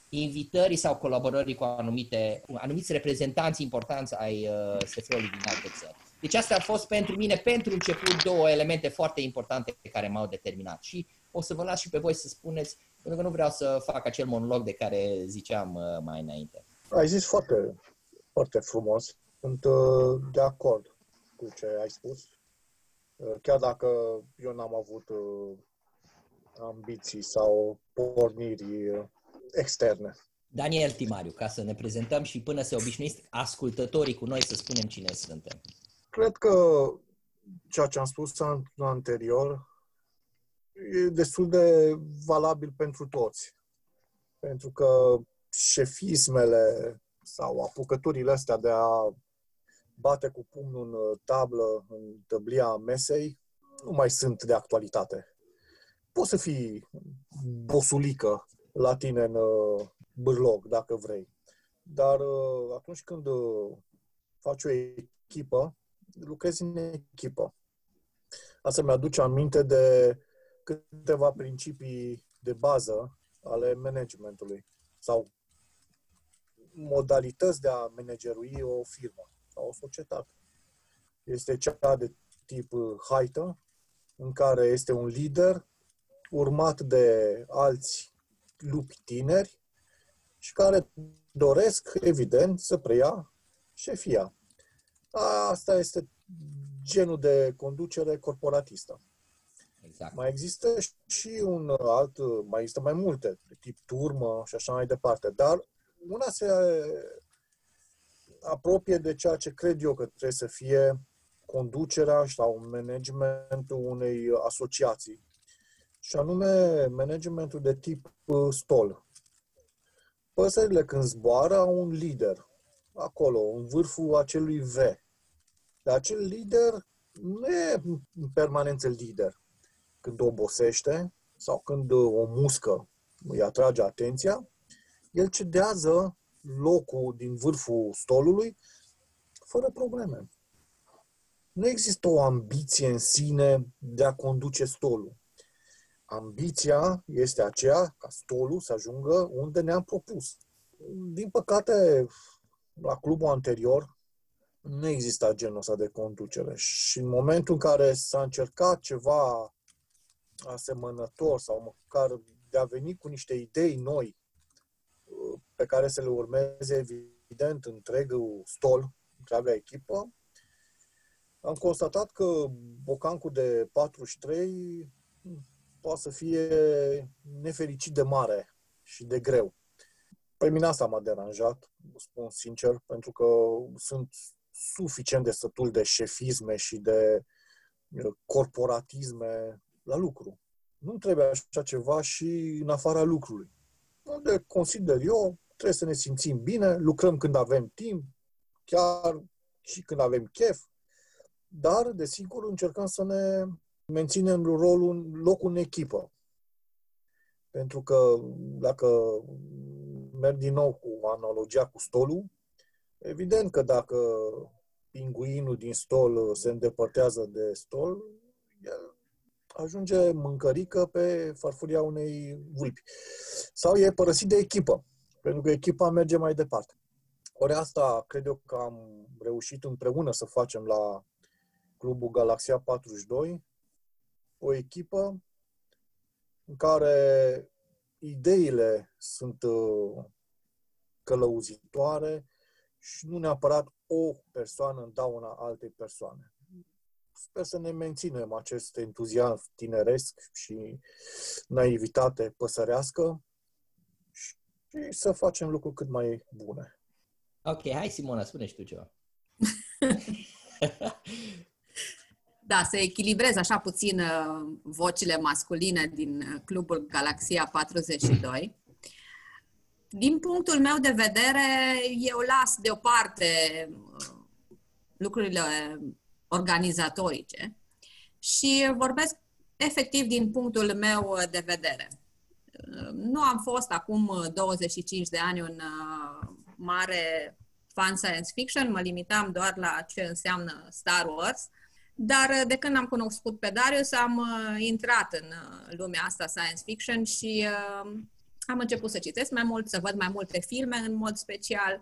invitării 0.09 0.75
sau 0.75 0.95
colaborării 0.95 1.55
cu 1.55 1.63
anumite, 1.63 2.41
cu 2.45 2.55
anumiți 2.57 2.91
reprezentanți 2.91 3.61
importanți 3.61 4.15
ai 4.15 4.47
uh, 4.47 4.77
SF-ului 4.85 5.29
din 5.29 5.41
alte 5.45 5.69
țări. 5.79 5.95
Deci 6.21 6.35
astea 6.35 6.55
au 6.55 6.61
fost 6.61 6.87
pentru 6.87 7.15
mine, 7.15 7.35
pentru 7.35 7.73
început, 7.73 8.23
două 8.23 8.49
elemente 8.49 8.87
foarte 8.87 9.21
importante 9.21 9.77
pe 9.81 9.89
care 9.89 10.07
m-au 10.07 10.27
determinat. 10.27 10.83
Și 10.83 11.07
o 11.31 11.41
să 11.41 11.53
vă 11.53 11.63
las 11.63 11.79
și 11.79 11.89
pe 11.89 11.97
voi 11.97 12.13
să 12.13 12.27
spuneți, 12.27 12.77
pentru 13.01 13.21
că 13.21 13.27
nu 13.27 13.33
vreau 13.33 13.49
să 13.49 13.83
fac 13.85 14.05
acel 14.05 14.25
monolog 14.25 14.63
de 14.63 14.73
care 14.73 15.23
ziceam 15.25 15.75
uh, 15.75 16.03
mai 16.03 16.21
înainte. 16.21 16.65
Ai 16.89 17.07
zis 17.07 17.25
foarte, 17.25 17.75
foarte 18.31 18.59
frumos. 18.59 19.17
Sunt 19.39 19.63
uh, 19.63 20.21
de 20.31 20.41
acord 20.41 20.95
cu 21.35 21.47
ce 21.55 21.67
ai 21.81 21.89
spus 21.89 22.19
Uh, 22.19 22.36
chiar 23.41 23.59
dacă 23.59 23.87
eu 24.35 24.53
n-am 24.53 24.75
avut 24.75 25.09
uh, 25.09 25.57
ambiții 26.59 27.21
sau 27.21 27.79
porniri 27.93 28.89
uh, 28.89 29.05
externe. 29.51 30.15
Daniel 30.47 30.91
Timariu, 30.91 31.31
ca 31.31 31.47
să 31.47 31.63
ne 31.63 31.75
prezentăm 31.75 32.23
și 32.23 32.41
până 32.41 32.61
se 32.61 32.75
obișnuiți 32.75 33.23
ascultătorii 33.29 34.13
cu 34.13 34.25
noi 34.25 34.43
să 34.43 34.55
spunem 34.55 34.83
cine 34.83 35.13
suntem. 35.13 35.61
Cred 36.09 36.35
că 36.35 36.53
ceea 37.69 37.87
ce 37.87 37.99
am 37.99 38.05
spus 38.05 38.31
anterior 38.77 39.67
e 40.73 41.09
destul 41.09 41.49
de 41.49 41.95
valabil 42.25 42.73
pentru 42.77 43.07
toți. 43.07 43.55
Pentru 44.39 44.71
că 44.71 45.17
șefismele 45.49 46.95
sau 47.23 47.59
apucăturile 47.61 48.31
astea 48.31 48.57
de 48.57 48.69
a 48.69 49.15
bate 49.99 50.29
cu 50.29 50.45
pumnul 50.49 50.87
în 50.87 50.93
uh, 50.93 51.19
tablă, 51.23 51.85
în 51.89 52.19
tăblia 52.27 52.75
mesei, 52.75 53.39
nu 53.85 53.91
mai 53.91 54.09
sunt 54.09 54.43
de 54.43 54.53
actualitate. 54.53 55.25
Poți 56.11 56.29
să 56.29 56.37
fii 56.37 56.87
bosulică 57.65 58.45
la 58.71 58.97
tine 58.97 59.23
în 59.23 59.35
uh, 59.35 59.89
bârlog, 60.13 60.67
dacă 60.67 60.95
vrei. 60.95 61.29
Dar 61.81 62.19
uh, 62.19 62.73
atunci 62.75 63.03
când 63.03 63.25
faci 64.39 64.63
o 64.63 64.69
echipă, 64.69 65.75
lucrezi 66.13 66.61
în 66.61 66.75
echipă. 66.77 67.55
Asta 68.61 68.81
mi-aduce 68.81 69.21
aminte 69.21 69.63
de 69.63 70.17
câteva 70.63 71.31
principii 71.31 72.25
de 72.39 72.53
bază 72.53 73.19
ale 73.43 73.73
managementului 73.73 74.65
sau 74.99 75.31
modalități 76.73 77.61
de 77.61 77.67
a 77.67 77.85
managerui 77.85 78.61
o 78.61 78.83
firmă 78.83 79.31
sau 79.57 79.67
o 79.67 79.73
societate. 79.73 80.27
Este 81.23 81.57
cea 81.57 81.95
de 81.95 82.11
tip 82.45 82.73
uh, 82.73 82.95
haită, 83.09 83.57
în 84.15 84.31
care 84.31 84.65
este 84.65 84.91
un 84.91 85.05
lider 85.05 85.67
urmat 86.29 86.81
de 86.81 87.45
alți 87.49 88.13
lupi 88.57 89.01
tineri 89.03 89.59
și 90.37 90.53
care 90.53 90.89
doresc, 91.31 91.89
evident, 92.01 92.59
să 92.59 92.77
preia 92.77 93.33
șefia. 93.73 94.33
Asta 95.49 95.77
este 95.77 96.09
genul 96.83 97.19
de 97.19 97.53
conducere 97.57 98.17
corporatistă. 98.17 99.01
Exact. 99.81 100.15
Mai 100.15 100.29
există 100.29 100.67
și 101.05 101.41
un 101.43 101.69
alt, 101.79 102.17
mai 102.45 102.61
există 102.61 102.81
mai 102.81 102.93
multe, 102.93 103.39
de 103.47 103.57
tip 103.59 103.77
turmă 103.85 104.41
și 104.45 104.55
așa 104.55 104.73
mai 104.73 104.85
departe, 104.85 105.29
dar 105.29 105.59
una 106.07 106.29
se 106.29 106.47
apropie 108.49 108.97
de 108.97 109.15
ceea 109.15 109.35
ce 109.35 109.53
cred 109.53 109.81
eu 109.81 109.93
că 109.93 110.05
trebuie 110.05 110.31
să 110.31 110.47
fie 110.47 110.99
conducerea 111.45 112.25
sau 112.25 112.67
managementul 112.69 113.77
unei 113.77 114.29
asociații. 114.45 115.25
Și 115.99 116.15
anume 116.15 116.85
managementul 116.85 117.61
de 117.61 117.75
tip 117.75 118.13
uh, 118.25 118.53
stol. 118.53 119.05
Păsările 120.33 120.85
când 120.85 121.03
zboară 121.03 121.55
au 121.55 121.79
un 121.79 121.89
lider 121.89 122.47
acolo, 122.93 123.39
în 123.39 123.65
vârful 123.65 124.15
acelui 124.15 124.59
V. 124.59 124.75
Dar 125.81 125.95
acel 125.95 126.19
lider 126.19 126.87
nu 127.11 127.47
e 127.47 127.81
în 128.15 128.29
permanență 128.33 128.87
lider. 128.87 129.41
Când 129.99 130.21
obosește 130.21 131.13
sau 131.37 131.59
când 131.59 131.91
o 131.91 132.25
muscă 132.25 132.89
îi 133.27 133.41
atrage 133.41 133.81
atenția, 133.81 134.49
el 135.11 135.27
cedează 135.29 136.17
locul 136.55 137.13
din 137.17 137.35
vârful 137.35 137.93
stolului 137.93 138.57
fără 139.45 139.69
probleme. 139.73 140.29
Nu 141.51 141.67
există 141.67 142.07
o 142.07 142.21
ambiție 142.21 142.87
în 142.87 142.97
sine 142.97 143.67
de 143.77 144.03
a 144.03 144.13
conduce 144.13 144.65
stolul. 144.65 145.15
Ambiția 146.05 147.03
este 147.05 147.41
aceea 147.43 147.95
ca 147.97 148.09
stolul 148.09 148.59
să 148.59 148.73
ajungă 148.73 149.29
unde 149.31 149.61
ne-am 149.61 149.83
propus. 149.83 150.37
Din 151.13 151.29
păcate, 151.29 152.07
la 152.73 152.95
clubul 152.95 153.27
anterior 153.27 153.97
nu 154.61 154.87
exista 154.87 155.33
genul 155.33 155.57
ăsta 155.57 155.75
de 155.75 155.87
conducere 155.87 156.53
și 156.55 156.99
în 156.99 157.07
momentul 157.07 157.53
în 157.53 157.59
care 157.59 157.93
s-a 157.93 158.21
încercat 158.21 158.79
ceva 158.79 159.53
asemănător 160.37 161.39
sau 161.39 161.61
măcar 161.61 162.21
de 162.49 162.57
a 162.57 162.65
veni 162.65 162.97
cu 162.97 163.07
niște 163.07 163.33
idei 163.33 163.75
noi 163.75 164.15
pe 165.57 165.65
care 165.65 165.87
să 165.87 166.01
le 166.01 166.07
urmeze, 166.07 166.75
evident, 166.75 167.65
întregul 167.65 168.41
stol, 168.45 168.93
întreaga 169.19 169.53
echipă, 169.53 170.13
am 171.39 171.53
constatat 171.53 172.11
că 172.11 172.45
bocancul 172.83 173.31
de 173.31 173.69
43 173.71 174.91
poate 175.81 175.99
să 175.99 176.09
fie 176.09 176.47
nefericit 177.41 177.93
de 177.93 178.01
mare 178.01 178.55
și 178.83 179.05
de 179.05 179.19
greu. 179.19 179.55
Pe 180.37 180.49
mine 180.49 180.65
asta 180.65 180.85
m-a 180.85 180.99
deranjat, 180.99 181.71
spun 181.95 182.29
sincer, 182.29 182.79
pentru 182.85 183.11
că 183.11 183.25
sunt 183.75 184.15
suficient 184.51 185.23
de 185.23 185.31
sătul 185.31 185.71
de 185.71 185.83
șefisme 185.83 186.55
și 186.55 186.77
de 186.77 187.25
uh, 187.89 188.13
corporatisme 188.25 189.61
la 189.83 189.95
lucru. 189.95 190.39
Nu 190.77 190.97
trebuie 190.97 191.25
așa 191.25 191.63
ceva 191.63 192.01
și 192.01 192.59
în 192.61 192.69
afara 192.69 193.01
lucrului. 193.01 193.51
Unde 194.03 194.43
consider 194.47 195.01
eu, 195.01 195.39
trebuie 195.57 195.77
să 195.77 195.85
ne 195.85 195.93
simțim 195.93 196.39
bine, 196.43 196.77
lucrăm 196.77 197.17
când 197.17 197.35
avem 197.35 197.71
timp, 197.73 198.03
chiar 198.63 199.23
și 199.61 199.81
când 199.81 199.99
avem 199.99 200.29
chef, 200.31 200.59
dar, 201.47 201.91
desigur, 201.91 202.43
încercăm 202.43 202.85
să 202.85 203.03
ne 203.03 203.45
menținem 203.85 204.43
rolul, 204.43 205.09
locul 205.13 205.49
în 205.49 205.55
echipă. 205.55 206.11
Pentru 207.49 207.81
că 207.81 208.19
dacă 208.37 208.87
merg 210.11 210.37
din 210.37 210.53
nou 210.53 210.73
cu 210.73 211.07
analogia 211.07 211.65
cu 211.65 211.79
stolul, 211.79 212.25
evident 212.97 213.51
că 213.51 213.61
dacă 213.61 213.97
pinguinul 214.91 215.57
din 215.57 215.73
stol 215.73 216.35
se 216.35 216.49
îndepărtează 216.49 217.25
de 217.25 217.53
stol, 217.53 218.03
el 218.61 218.97
ajunge 219.47 220.11
mâncărică 220.11 220.85
pe 220.85 221.33
farfuria 221.35 221.81
unei 221.81 222.39
vulpi. 222.53 222.81
Sau 223.53 223.75
e 223.75 223.91
părăsit 223.91 224.27
de 224.27 224.35
echipă, 224.35 224.85
pentru 225.27 225.45
că 225.45 225.51
echipa 225.51 225.89
merge 225.89 226.17
mai 226.17 226.33
departe. 226.33 226.79
Ori 227.33 227.53
asta 227.53 228.03
cred 228.07 228.25
eu 228.25 228.41
că 228.45 228.55
am 228.55 229.07
reușit 229.19 229.63
împreună 229.63 230.11
să 230.11 230.25
facem 230.25 230.65
la 230.65 231.05
Clubul 231.77 232.09
Galaxia 232.09 232.59
42, 232.59 233.43
o 234.37 234.53
echipă 234.53 235.23
în 236.45 236.55
care 236.55 237.49
ideile 237.97 238.93
sunt 238.97 239.43
uh, 239.43 240.05
călăuzitoare 241.03 242.27
și 242.79 243.07
nu 243.07 243.17
neapărat 243.17 243.67
o 243.87 244.13
persoană 244.31 244.81
în 244.81 244.93
dauna 244.93 245.35
altei 245.39 245.69
persoane. 245.69 246.33
Sper 247.11 247.43
să 247.43 247.59
ne 247.59 247.71
menținem 247.71 248.33
acest 248.33 248.77
entuziasm 248.77 249.51
tineresc 249.55 250.19
și 250.33 250.79
naivitate 251.47 252.33
păsărească 252.37 253.21
și 254.85 254.97
să 254.97 255.11
facem 255.11 255.49
lucruri 255.49 255.75
cât 255.75 255.89
mai 255.89 256.25
bune. 256.29 256.79
Ok, 257.41 257.71
hai 257.71 257.89
Simona, 257.89 258.23
spune 258.23 258.45
și 258.45 258.53
tu 258.53 258.63
ceva. 258.63 258.91
da, 262.47 262.63
să 262.63 262.77
echilibrez 262.77 263.35
așa 263.35 263.59
puțin 263.59 263.99
uh, 263.99 264.57
vocile 264.63 265.17
masculine 265.17 265.91
din 265.93 266.21
uh, 266.21 266.41
clubul 266.45 266.85
Galaxia 266.89 267.49
42. 267.51 268.55
Din 269.89 270.19
punctul 270.19 270.59
meu 270.59 270.77
de 270.77 270.91
vedere, 270.91 271.77
eu 271.99 272.17
las 272.19 272.57
deoparte 272.61 273.25
uh, 273.69 274.15
lucrurile 274.97 275.41
organizatorice 276.27 277.55
și 278.19 278.73
vorbesc 278.77 279.15
efectiv 279.55 280.05
din 280.05 280.31
punctul 280.31 280.73
meu 280.73 281.17
de 281.31 281.43
vedere. 281.45 281.87
Nu 282.93 283.21
am 283.21 283.41
fost 283.43 283.71
acum 283.71 284.31
25 284.33 285.07
de 285.09 285.17
ani 285.17 285.41
un 285.41 285.61
mare 286.55 287.37
fan 287.73 287.95
science 287.95 288.31
fiction, 288.33 288.71
mă 288.71 288.81
limitam 288.81 289.31
doar 289.31 289.53
la 289.55 289.85
ce 289.87 290.01
înseamnă 290.01 290.67
Star 290.69 291.05
Wars, 291.05 291.49
dar 291.99 292.29
uh, 292.29 292.41
de 292.47 292.55
când 292.55 292.75
am 292.75 292.85
cunoscut 292.85 293.39
pe 293.39 293.49
Darius, 293.53 293.91
am 293.91 294.17
uh, 294.17 294.55
intrat 294.59 295.13
în 295.13 295.27
uh, 295.27 295.77
lumea 295.77 296.01
asta 296.05 296.27
science 296.27 296.61
fiction 296.65 297.03
și 297.03 297.47
am 298.45 298.59
început 298.59 298.91
să 298.91 298.99
citesc 298.99 299.31
mai 299.31 299.43
mult, 299.43 299.69
să 299.69 299.79
văd 299.81 299.95
mai 299.95 300.09
multe 300.13 300.39
filme 300.47 300.77
în 300.77 300.95
mod 300.95 301.15
special 301.15 301.81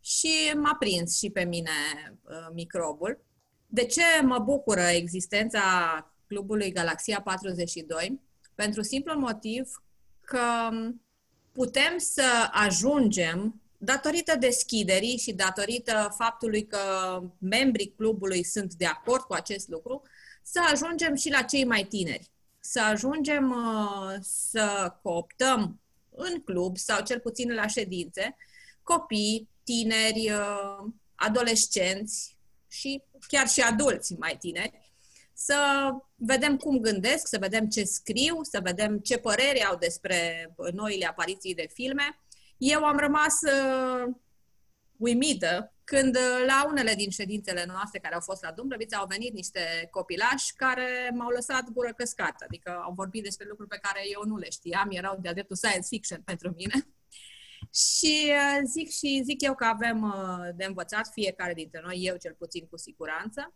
și 0.00 0.52
m-a 0.56 0.76
prins 0.78 1.18
și 1.18 1.30
pe 1.30 1.44
mine 1.44 1.70
microbul. 2.52 3.24
De 3.66 3.84
ce 3.84 4.02
mă 4.22 4.38
bucură 4.38 4.80
existența 4.80 5.62
clubului 6.26 6.72
Galaxia 6.72 7.20
42? 7.20 8.20
Pentru 8.54 8.82
simplul 8.82 9.18
motiv 9.18 9.82
că 10.26 10.70
putem 11.52 11.98
să 11.98 12.48
ajungem 12.50 13.60
datorită 13.78 14.36
deschiderii 14.36 15.18
și 15.18 15.32
datorită 15.32 16.14
faptului 16.18 16.66
că 16.66 16.78
membrii 17.38 17.94
clubului 17.96 18.44
sunt 18.44 18.74
de 18.74 18.86
acord 18.86 19.22
cu 19.22 19.32
acest 19.32 19.68
lucru, 19.68 20.02
să 20.42 20.60
ajungem 20.72 21.14
și 21.14 21.30
la 21.30 21.42
cei 21.42 21.64
mai 21.64 21.84
tineri. 21.84 22.30
Să 22.60 22.80
ajungem 22.80 23.50
uh, 23.50 24.14
să 24.20 24.94
cooptăm 25.02 25.80
în 26.10 26.40
club 26.40 26.76
sau 26.76 27.02
cel 27.02 27.20
puțin 27.20 27.54
la 27.54 27.66
ședințe 27.66 28.36
copii, 28.82 29.48
tineri, 29.64 30.30
uh, 30.30 30.90
adolescenți 31.14 32.36
și 32.68 33.02
chiar 33.28 33.48
și 33.48 33.60
adulți 33.60 34.14
mai 34.18 34.36
tineri, 34.38 34.92
să 35.32 35.56
vedem 36.16 36.56
cum 36.56 36.78
gândesc, 36.78 37.26
să 37.26 37.38
vedem 37.38 37.68
ce 37.68 37.84
scriu, 37.84 38.42
să 38.42 38.60
vedem 38.62 38.98
ce 38.98 39.18
păreri 39.18 39.64
au 39.64 39.76
despre 39.76 40.50
noile 40.72 41.06
apariții 41.06 41.54
de 41.54 41.68
filme 41.72 42.20
eu 42.58 42.84
am 42.84 42.96
rămas 42.96 43.34
uh, 43.42 44.14
uimită 44.96 45.74
când 45.84 46.16
uh, 46.16 46.44
la 46.46 46.66
unele 46.66 46.94
din 46.94 47.10
ședințele 47.10 47.64
noastre 47.66 47.98
care 47.98 48.14
au 48.14 48.20
fost 48.20 48.42
la 48.42 48.52
Dumbrăvița 48.52 48.96
au 48.96 49.06
venit 49.06 49.32
niște 49.32 49.88
copilași 49.90 50.54
care 50.54 51.10
m-au 51.14 51.28
lăsat 51.28 51.70
gură 51.70 51.92
căscată, 51.92 52.44
adică 52.48 52.70
au 52.70 52.92
vorbit 52.92 53.22
despre 53.22 53.46
lucruri 53.48 53.68
pe 53.68 53.78
care 53.82 54.00
eu 54.12 54.22
nu 54.24 54.36
le 54.36 54.50
știam, 54.50 54.88
erau 54.90 55.18
de-a 55.20 55.32
dreptul 55.32 55.56
science 55.56 55.86
fiction 55.88 56.22
pentru 56.22 56.54
mine. 56.56 56.74
Și 57.84 58.32
uh, 58.32 58.60
zic 58.64 58.90
și 58.90 59.22
zic 59.24 59.42
eu 59.42 59.54
că 59.54 59.64
avem 59.64 60.02
uh, 60.02 60.48
de 60.54 60.64
învățat 60.64 61.08
fiecare 61.12 61.54
dintre 61.54 61.80
noi, 61.84 61.98
eu 62.02 62.16
cel 62.16 62.34
puțin 62.38 62.66
cu 62.66 62.76
siguranță. 62.76 63.54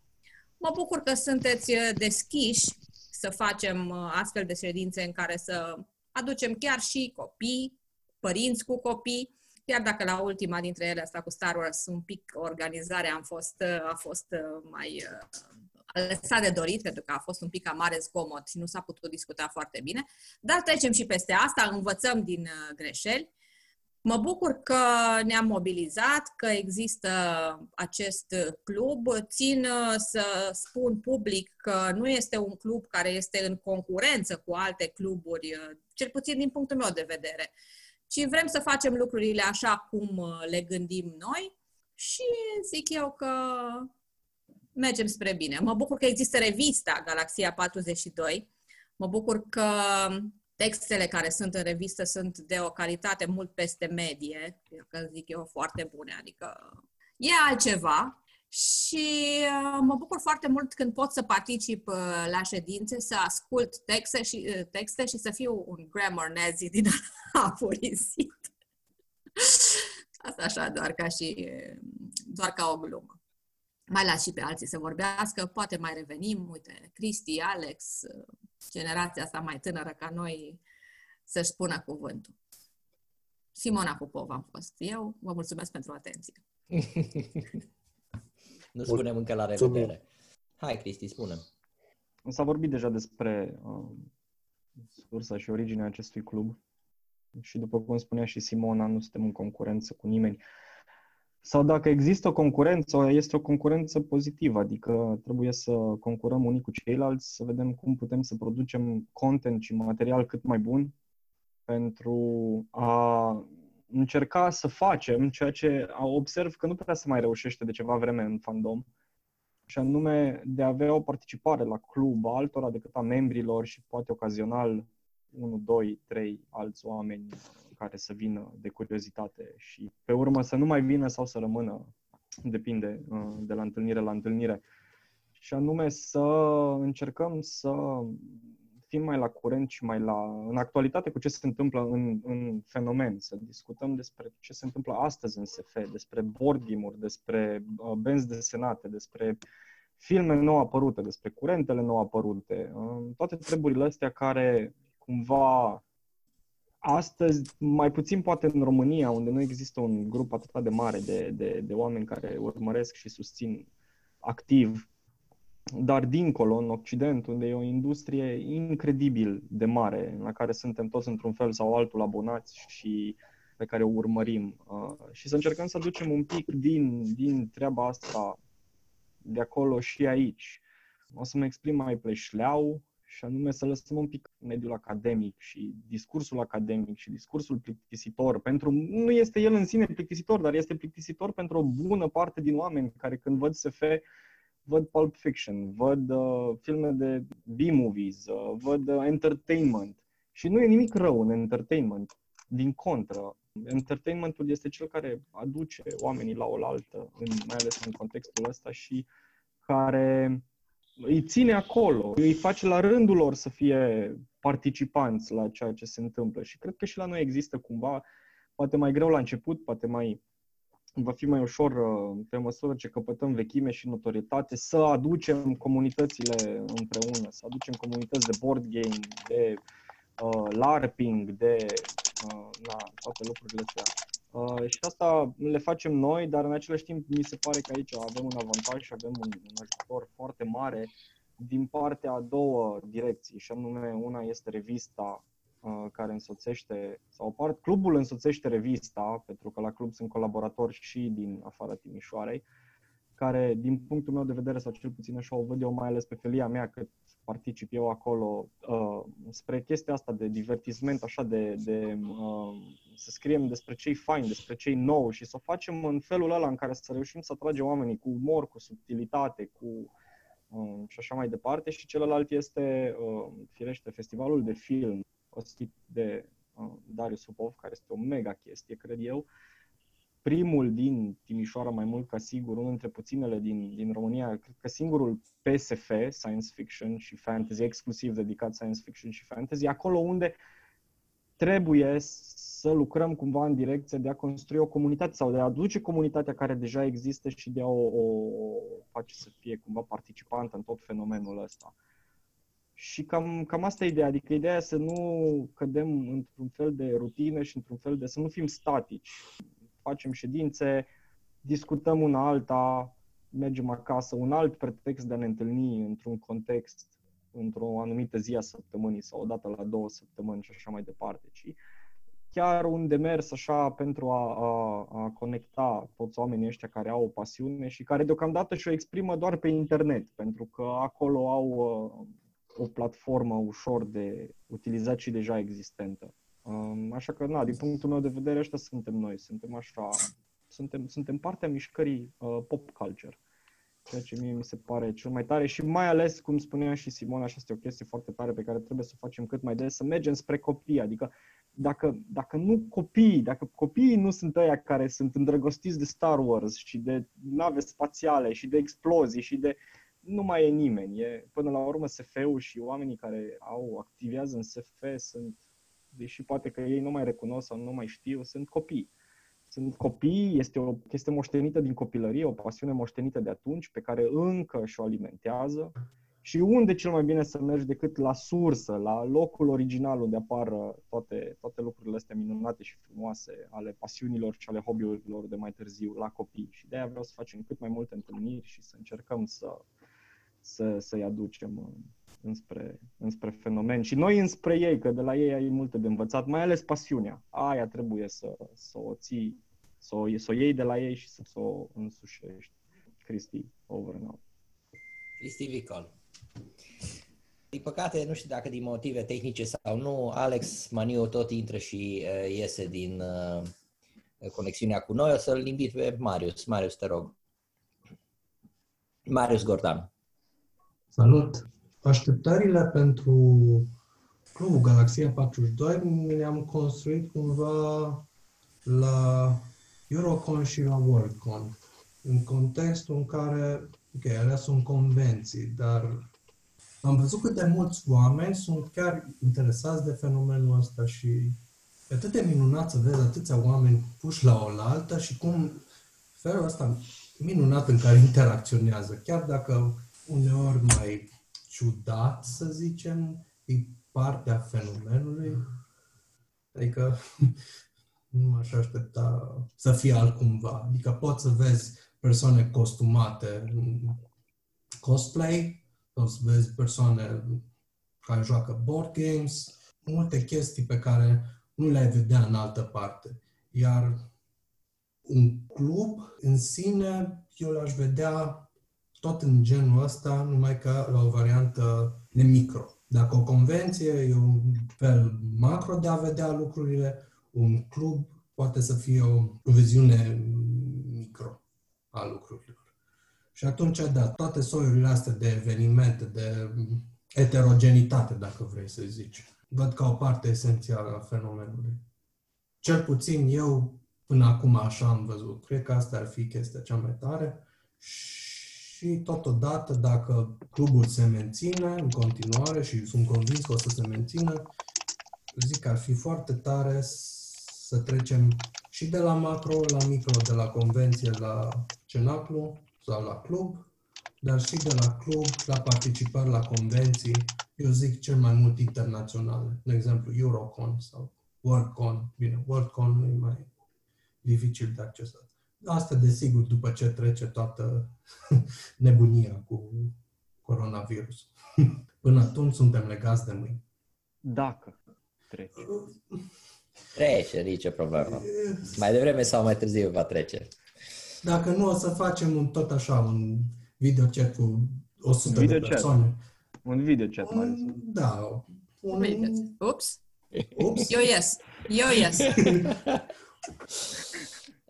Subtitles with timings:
[0.63, 2.67] Mă bucur că sunteți deschiși
[3.11, 5.77] să facem astfel de ședințe în care să
[6.13, 7.79] aducem chiar și copii,
[8.19, 12.33] părinți cu copii, chiar dacă la ultima dintre ele, asta cu Star Wars, un pic
[12.35, 15.07] organizarea am fost, a fost uh, mai
[15.87, 18.67] a lăsat de dorit, pentru că a fost un pic cam mare zgomot și nu
[18.67, 20.05] s-a putut discuta foarte bine.
[20.41, 23.31] Dar trecem și peste asta, învățăm din uh, greșeli.
[24.03, 24.77] Mă bucur că
[25.25, 27.09] ne-am mobilizat, că există
[27.75, 29.07] acest club.
[29.29, 34.55] Țin uh, să spun public că nu este un club care este în concurență cu
[34.55, 37.53] alte cluburi, uh, cel puțin din punctul meu de vedere,
[38.07, 41.57] ci vrem să facem lucrurile așa cum uh, le gândim noi
[41.95, 42.23] și
[42.73, 43.29] zic eu că
[44.73, 45.59] mergem spre bine.
[45.59, 48.49] Mă bucur că există revista Galaxia 42.
[48.97, 49.71] Mă bucur că
[50.65, 55.49] textele care sunt în revistă sunt de o calitate mult peste medie, că zic eu
[55.53, 56.73] foarte bune, adică
[57.17, 58.23] e altceva.
[58.49, 63.85] Și uh, mă bucur foarte mult când pot să particip uh, la ședințe, să ascult
[63.85, 66.87] texte și, uh, texte și să fiu un grammar nazi din
[67.47, 68.41] apurisit.
[70.19, 71.49] Asta așa, doar ca și
[72.27, 73.20] doar ca o glumă.
[73.93, 78.03] Mai las și pe alții să vorbească, poate mai revenim, uite, Cristi, Alex,
[78.71, 80.61] generația asta mai tânără ca noi
[81.25, 82.35] să-și spună cuvântul.
[83.53, 85.15] Simona Popov am fost eu.
[85.19, 86.35] Vă mulțumesc pentru atenție.
[88.73, 90.03] nu spunem încă la revedere.
[90.57, 91.35] Hai, Cristi, spune
[92.29, 93.91] S-a vorbit deja despre uh,
[95.09, 96.59] sursa și originea acestui club
[97.41, 100.37] și după cum spunea și Simona, nu suntem în concurență cu nimeni.
[100.37, 100.43] Uh,
[101.41, 106.71] sau dacă există o concurență, este o concurență pozitivă, adică trebuie să concurăm unii cu
[106.71, 110.93] ceilalți, să vedem cum putem să producem content și material cât mai bun
[111.65, 112.17] pentru
[112.71, 113.45] a
[113.93, 118.23] încerca să facem ceea ce observ că nu prea se mai reușește de ceva vreme
[118.23, 118.85] în fandom,
[119.71, 123.83] și anume de a avea o participare la club a altora decât a membrilor și
[123.87, 124.85] poate ocazional
[125.29, 127.29] 1, 2, 3 alți oameni
[127.81, 131.87] care să vină de curiozitate și pe urmă să nu mai vină sau să rămână,
[132.43, 134.61] depinde uh, de la întâlnire la întâlnire.
[135.31, 136.21] Și anume să
[136.81, 137.73] încercăm să
[138.89, 142.61] fim mai la curent și mai la, în actualitate cu ce se întâmplă în, în
[142.67, 147.93] fenomen, să discutăm despre ce se întâmplă astăzi în SF, despre board game-uri, despre uh,
[147.93, 149.39] benzi desenate, despre
[149.97, 155.85] filme nou apărute, despre curentele nou apărute, uh, toate treburile astea care cumva
[156.81, 161.31] astăzi, mai puțin poate în România, unde nu există un grup atât de mare de,
[161.31, 163.67] de, de oameni care urmăresc și susțin
[164.19, 164.89] activ,
[165.79, 171.09] dar dincolo, în Occident, unde e o industrie incredibil de mare, la care suntem toți
[171.09, 173.17] într-un fel sau altul abonați și
[173.57, 174.57] pe care o urmărim.
[174.67, 178.39] Uh, și să încercăm să aducem un pic din, din treaba asta
[179.19, 180.61] de acolo și aici.
[181.15, 185.75] O să mă exprim mai pleșleau, și anume să lăsăm un pic mediul academic și
[185.89, 188.41] discursul academic și discursul plictisitor.
[188.41, 192.57] Pentru, nu este el în sine plictisitor, dar este plictisitor pentru o bună parte din
[192.57, 193.83] oameni care când văd SF
[194.63, 200.03] văd Pulp Fiction, văd uh, filme de B-movies, uh, văd uh, entertainment.
[200.33, 202.19] Și nu e nimic rău în entertainment.
[202.49, 208.49] Din contră, entertainmentul este cel care aduce oamenii la oaltă, în, mai ales în contextul
[208.49, 209.07] ăsta și
[209.61, 210.43] care
[211.03, 216.01] îi ține acolo, îi face la rândul lor să fie participanți la ceea ce se
[216.01, 216.43] întâmplă.
[216.43, 218.03] Și cred că și la noi există cumva,
[218.55, 220.23] poate mai greu la început, poate mai
[220.95, 226.65] va fi mai ușor uh, pe măsură ce căpătăm vechime și notorietate, să aducem comunitățile
[226.67, 229.55] împreună, să aducem comunități de board game, de
[230.23, 231.67] uh, LARPing, de
[232.25, 233.83] uh, na, toate lucrurile astea.
[234.31, 237.95] Uh, și asta le facem noi, dar în același timp mi se pare că aici
[237.95, 240.87] avem un avantaj și avem un, un ajutor foarte mare
[241.37, 245.25] din partea a două direcții, și anume una este revista
[245.61, 251.09] uh, care însoțește, sau part, clubul însoțește revista, pentru că la club sunt colaboratori și
[251.09, 252.45] din afara Timișoarei,
[253.15, 256.05] care, din punctul meu de vedere, sau cel puțin așa o văd eu, mai ales
[256.05, 256.91] pe felia mea, cât
[257.25, 262.55] particip eu acolo, uh, spre chestia asta de divertisment, așa de, de uh,
[262.95, 266.49] să scriem despre ce-i fain, despre ce-i nou și să o facem în felul ăla
[266.49, 269.93] în care să reușim să atragem oamenii cu umor, cu subtilitate, cu
[270.49, 271.71] uh, și așa mai departe.
[271.71, 277.93] Și celălalt este, uh, firește, festivalul de film, ostit de uh, Darius Supov, care este
[277.93, 279.25] o mega chestie, cred eu, uh,
[280.23, 284.69] primul din Timișoara, mai mult ca sigur, unul dintre puținele din, din România, cred că
[284.69, 290.35] singurul PSF, Science Fiction și Fantasy, exclusiv dedicat Science Fiction și Fantasy, acolo unde
[291.37, 295.81] trebuie să lucrăm cumva în direcție de a construi o comunitate sau de a aduce
[295.81, 300.63] comunitatea care deja există și de a o, o face să fie cumva participantă în
[300.63, 301.75] tot fenomenul ăsta.
[302.75, 307.43] Și cam, cam asta e ideea, adică ideea să nu cădem într-un fel de rutină
[307.43, 309.11] și într-un fel de să nu fim statici
[309.91, 310.87] facem ședințe,
[311.41, 312.97] discutăm una alta,
[313.29, 316.89] mergem acasă, un alt pretext de a ne întâlni într-un context,
[317.33, 321.29] într-o anumită zi a săptămânii sau o dată la două săptămâni și așa mai departe,
[321.33, 321.55] ci
[322.33, 327.09] chiar un demers așa pentru a, a, a conecta toți oamenii ăștia care au o
[327.09, 332.67] pasiune și care deocamdată și-o exprimă doar pe internet, pentru că acolo au uh, o
[332.67, 336.15] platformă ușor de utilizat și deja existentă.
[336.43, 339.19] Um, așa că, na, din punctul meu de vedere, ăștia suntem noi.
[339.19, 339.89] Suntem așa,
[340.47, 343.19] suntem, suntem partea mișcării uh, pop culture.
[343.83, 346.91] Ceea ce mie mi se pare cel mai tare și mai ales, cum spunea și
[346.91, 349.43] Simona, și asta e o chestie foarte tare pe care trebuie să o facem cât
[349.43, 350.81] mai des, să mergem spre copii.
[350.81, 351.13] Adică
[351.51, 356.57] dacă, dacă nu copiii, dacă copiii nu sunt ăia care sunt îndrăgostiți de Star Wars
[356.57, 359.57] și de nave spațiale și de explozii și de...
[360.01, 361.01] Nu mai e nimeni.
[361.01, 365.50] E, până la urmă SF-ul și oamenii care au activează în SF sunt,
[365.97, 368.91] deși poate că ei nu mai recunosc sau nu mai știu, sunt copii.
[369.49, 374.09] Sunt copii, este o chestie moștenită din copilărie, o pasiune moștenită de atunci, pe care
[374.11, 375.73] încă și-o alimentează
[376.23, 380.49] și unde cel mai bine să mergi decât la sursă, la locul original unde apar
[380.89, 385.93] toate, toate lucrurile astea minunate și frumoase ale pasiunilor și ale hobby-urilor de mai târziu
[385.93, 386.49] la copii.
[386.51, 389.65] Și de aia vreau să facem cât mai multe întâlniri și să încercăm să,
[390.41, 391.85] să, să-i aducem
[392.23, 393.83] înspre, înspre fenomen.
[393.83, 397.23] Și noi înspre ei, că de la ei ai multe de învățat, mai ales pasiunea.
[397.29, 399.45] Aia trebuie să, să o ții,
[399.79, 402.53] să o, să o iei de la ei și să, să o însușești.
[403.05, 404.21] Cristi, over and out.
[405.19, 405.95] Cristi Vicol.
[407.49, 412.03] Din păcate, nu știu dacă din motive tehnice sau nu, Alex Maniu tot intră și
[412.05, 415.13] uh, iese din uh, conexiunea cu noi.
[415.13, 416.45] O să-l invit pe Marius.
[416.45, 417.15] Marius, te rog.
[419.05, 419.93] Marius Gordan.
[420.89, 421.51] Salut!
[421.83, 423.39] Așteptările pentru
[424.33, 428.07] Clubul Galaxia 42 le-am construit cumva
[428.63, 429.39] la
[429.89, 431.59] Eurocon și la Worldcon,
[432.03, 436.11] în contextul în care, ok, alea sunt convenții, dar
[436.81, 441.09] am văzut cât de mulți oameni sunt chiar interesați de fenomenul ăsta și
[441.89, 445.51] e atât de minunat să vezi atâția oameni puși la oaltă și cum
[446.13, 446.79] felul ăsta
[447.19, 449.75] minunat în care interacționează, chiar dacă
[450.07, 451.20] uneori mai
[451.61, 453.55] ciudat, să zicem, e
[453.91, 455.37] partea fenomenului.
[456.55, 456.97] Adică
[458.09, 460.65] nu m-aș aștepta să fie altcumva.
[460.69, 463.81] Adică poți să vezi persoane costumate în
[464.81, 467.25] cosplay, o să vezi persoane
[468.01, 473.23] care joacă board games, multe chestii pe care nu le-ai vedea în altă parte.
[473.51, 474.11] Iar
[475.03, 478.45] un club în sine, eu l-aș vedea
[479.01, 482.67] tot în genul ăsta, numai că la o variantă de micro.
[482.87, 486.99] Dacă o convenție e un fel macro de a vedea lucrurile,
[487.31, 490.25] un club poate să fie o, o viziune
[490.93, 491.41] micro
[491.91, 492.75] a lucrurilor.
[493.33, 496.55] Și atunci, da, toate soiurile astea de evenimente, de
[497.15, 501.75] heterogenitate, dacă vrei să zici, văd ca o parte esențială a fenomenului.
[502.59, 505.45] Cel puțin eu, până acum așa am văzut.
[505.45, 507.45] Cred că asta ar fi chestia cea mai tare.
[507.79, 508.30] Și
[508.87, 514.43] totodată, dacă clubul se menține în continuare și sunt convins că o să se mențină,
[515.47, 516.81] zic că ar fi foarte tare
[517.69, 518.37] să trecem
[518.71, 521.49] și de la macro la micro, de la convenție la
[521.85, 523.67] cenaclu, sau la club,
[524.21, 529.61] dar și de la club la participări la convenții, eu zic cel mai mult internaționale,
[529.63, 532.13] de exemplu Eurocon sau WorldCon.
[532.17, 533.47] Bine, WorldCon nu e mai
[534.21, 535.30] dificil de accesat.
[535.65, 537.91] Asta, desigur, după ce trece toată
[538.77, 539.71] nebunia cu
[540.41, 541.29] coronavirus.
[542.01, 543.65] Până atunci suntem legați de mâini.
[544.21, 544.81] Dacă
[545.29, 545.67] trece.
[546.95, 548.23] Trece, nicio problemă.
[548.77, 550.49] Mai devreme sau mai târziu va trece.
[551.23, 553.39] Dacă nu, o să facem un, tot așa, un
[553.77, 554.69] video chat cu
[555.01, 556.03] 100 video de persoane.
[556.03, 556.15] Chat.
[556.63, 558.43] Un video chat, mai un, Da.
[558.81, 559.05] Un...
[559.59, 560.01] Ups.
[560.57, 560.91] Ups.
[560.91, 561.37] Eu yes.
[561.69, 562.19] Eu yes.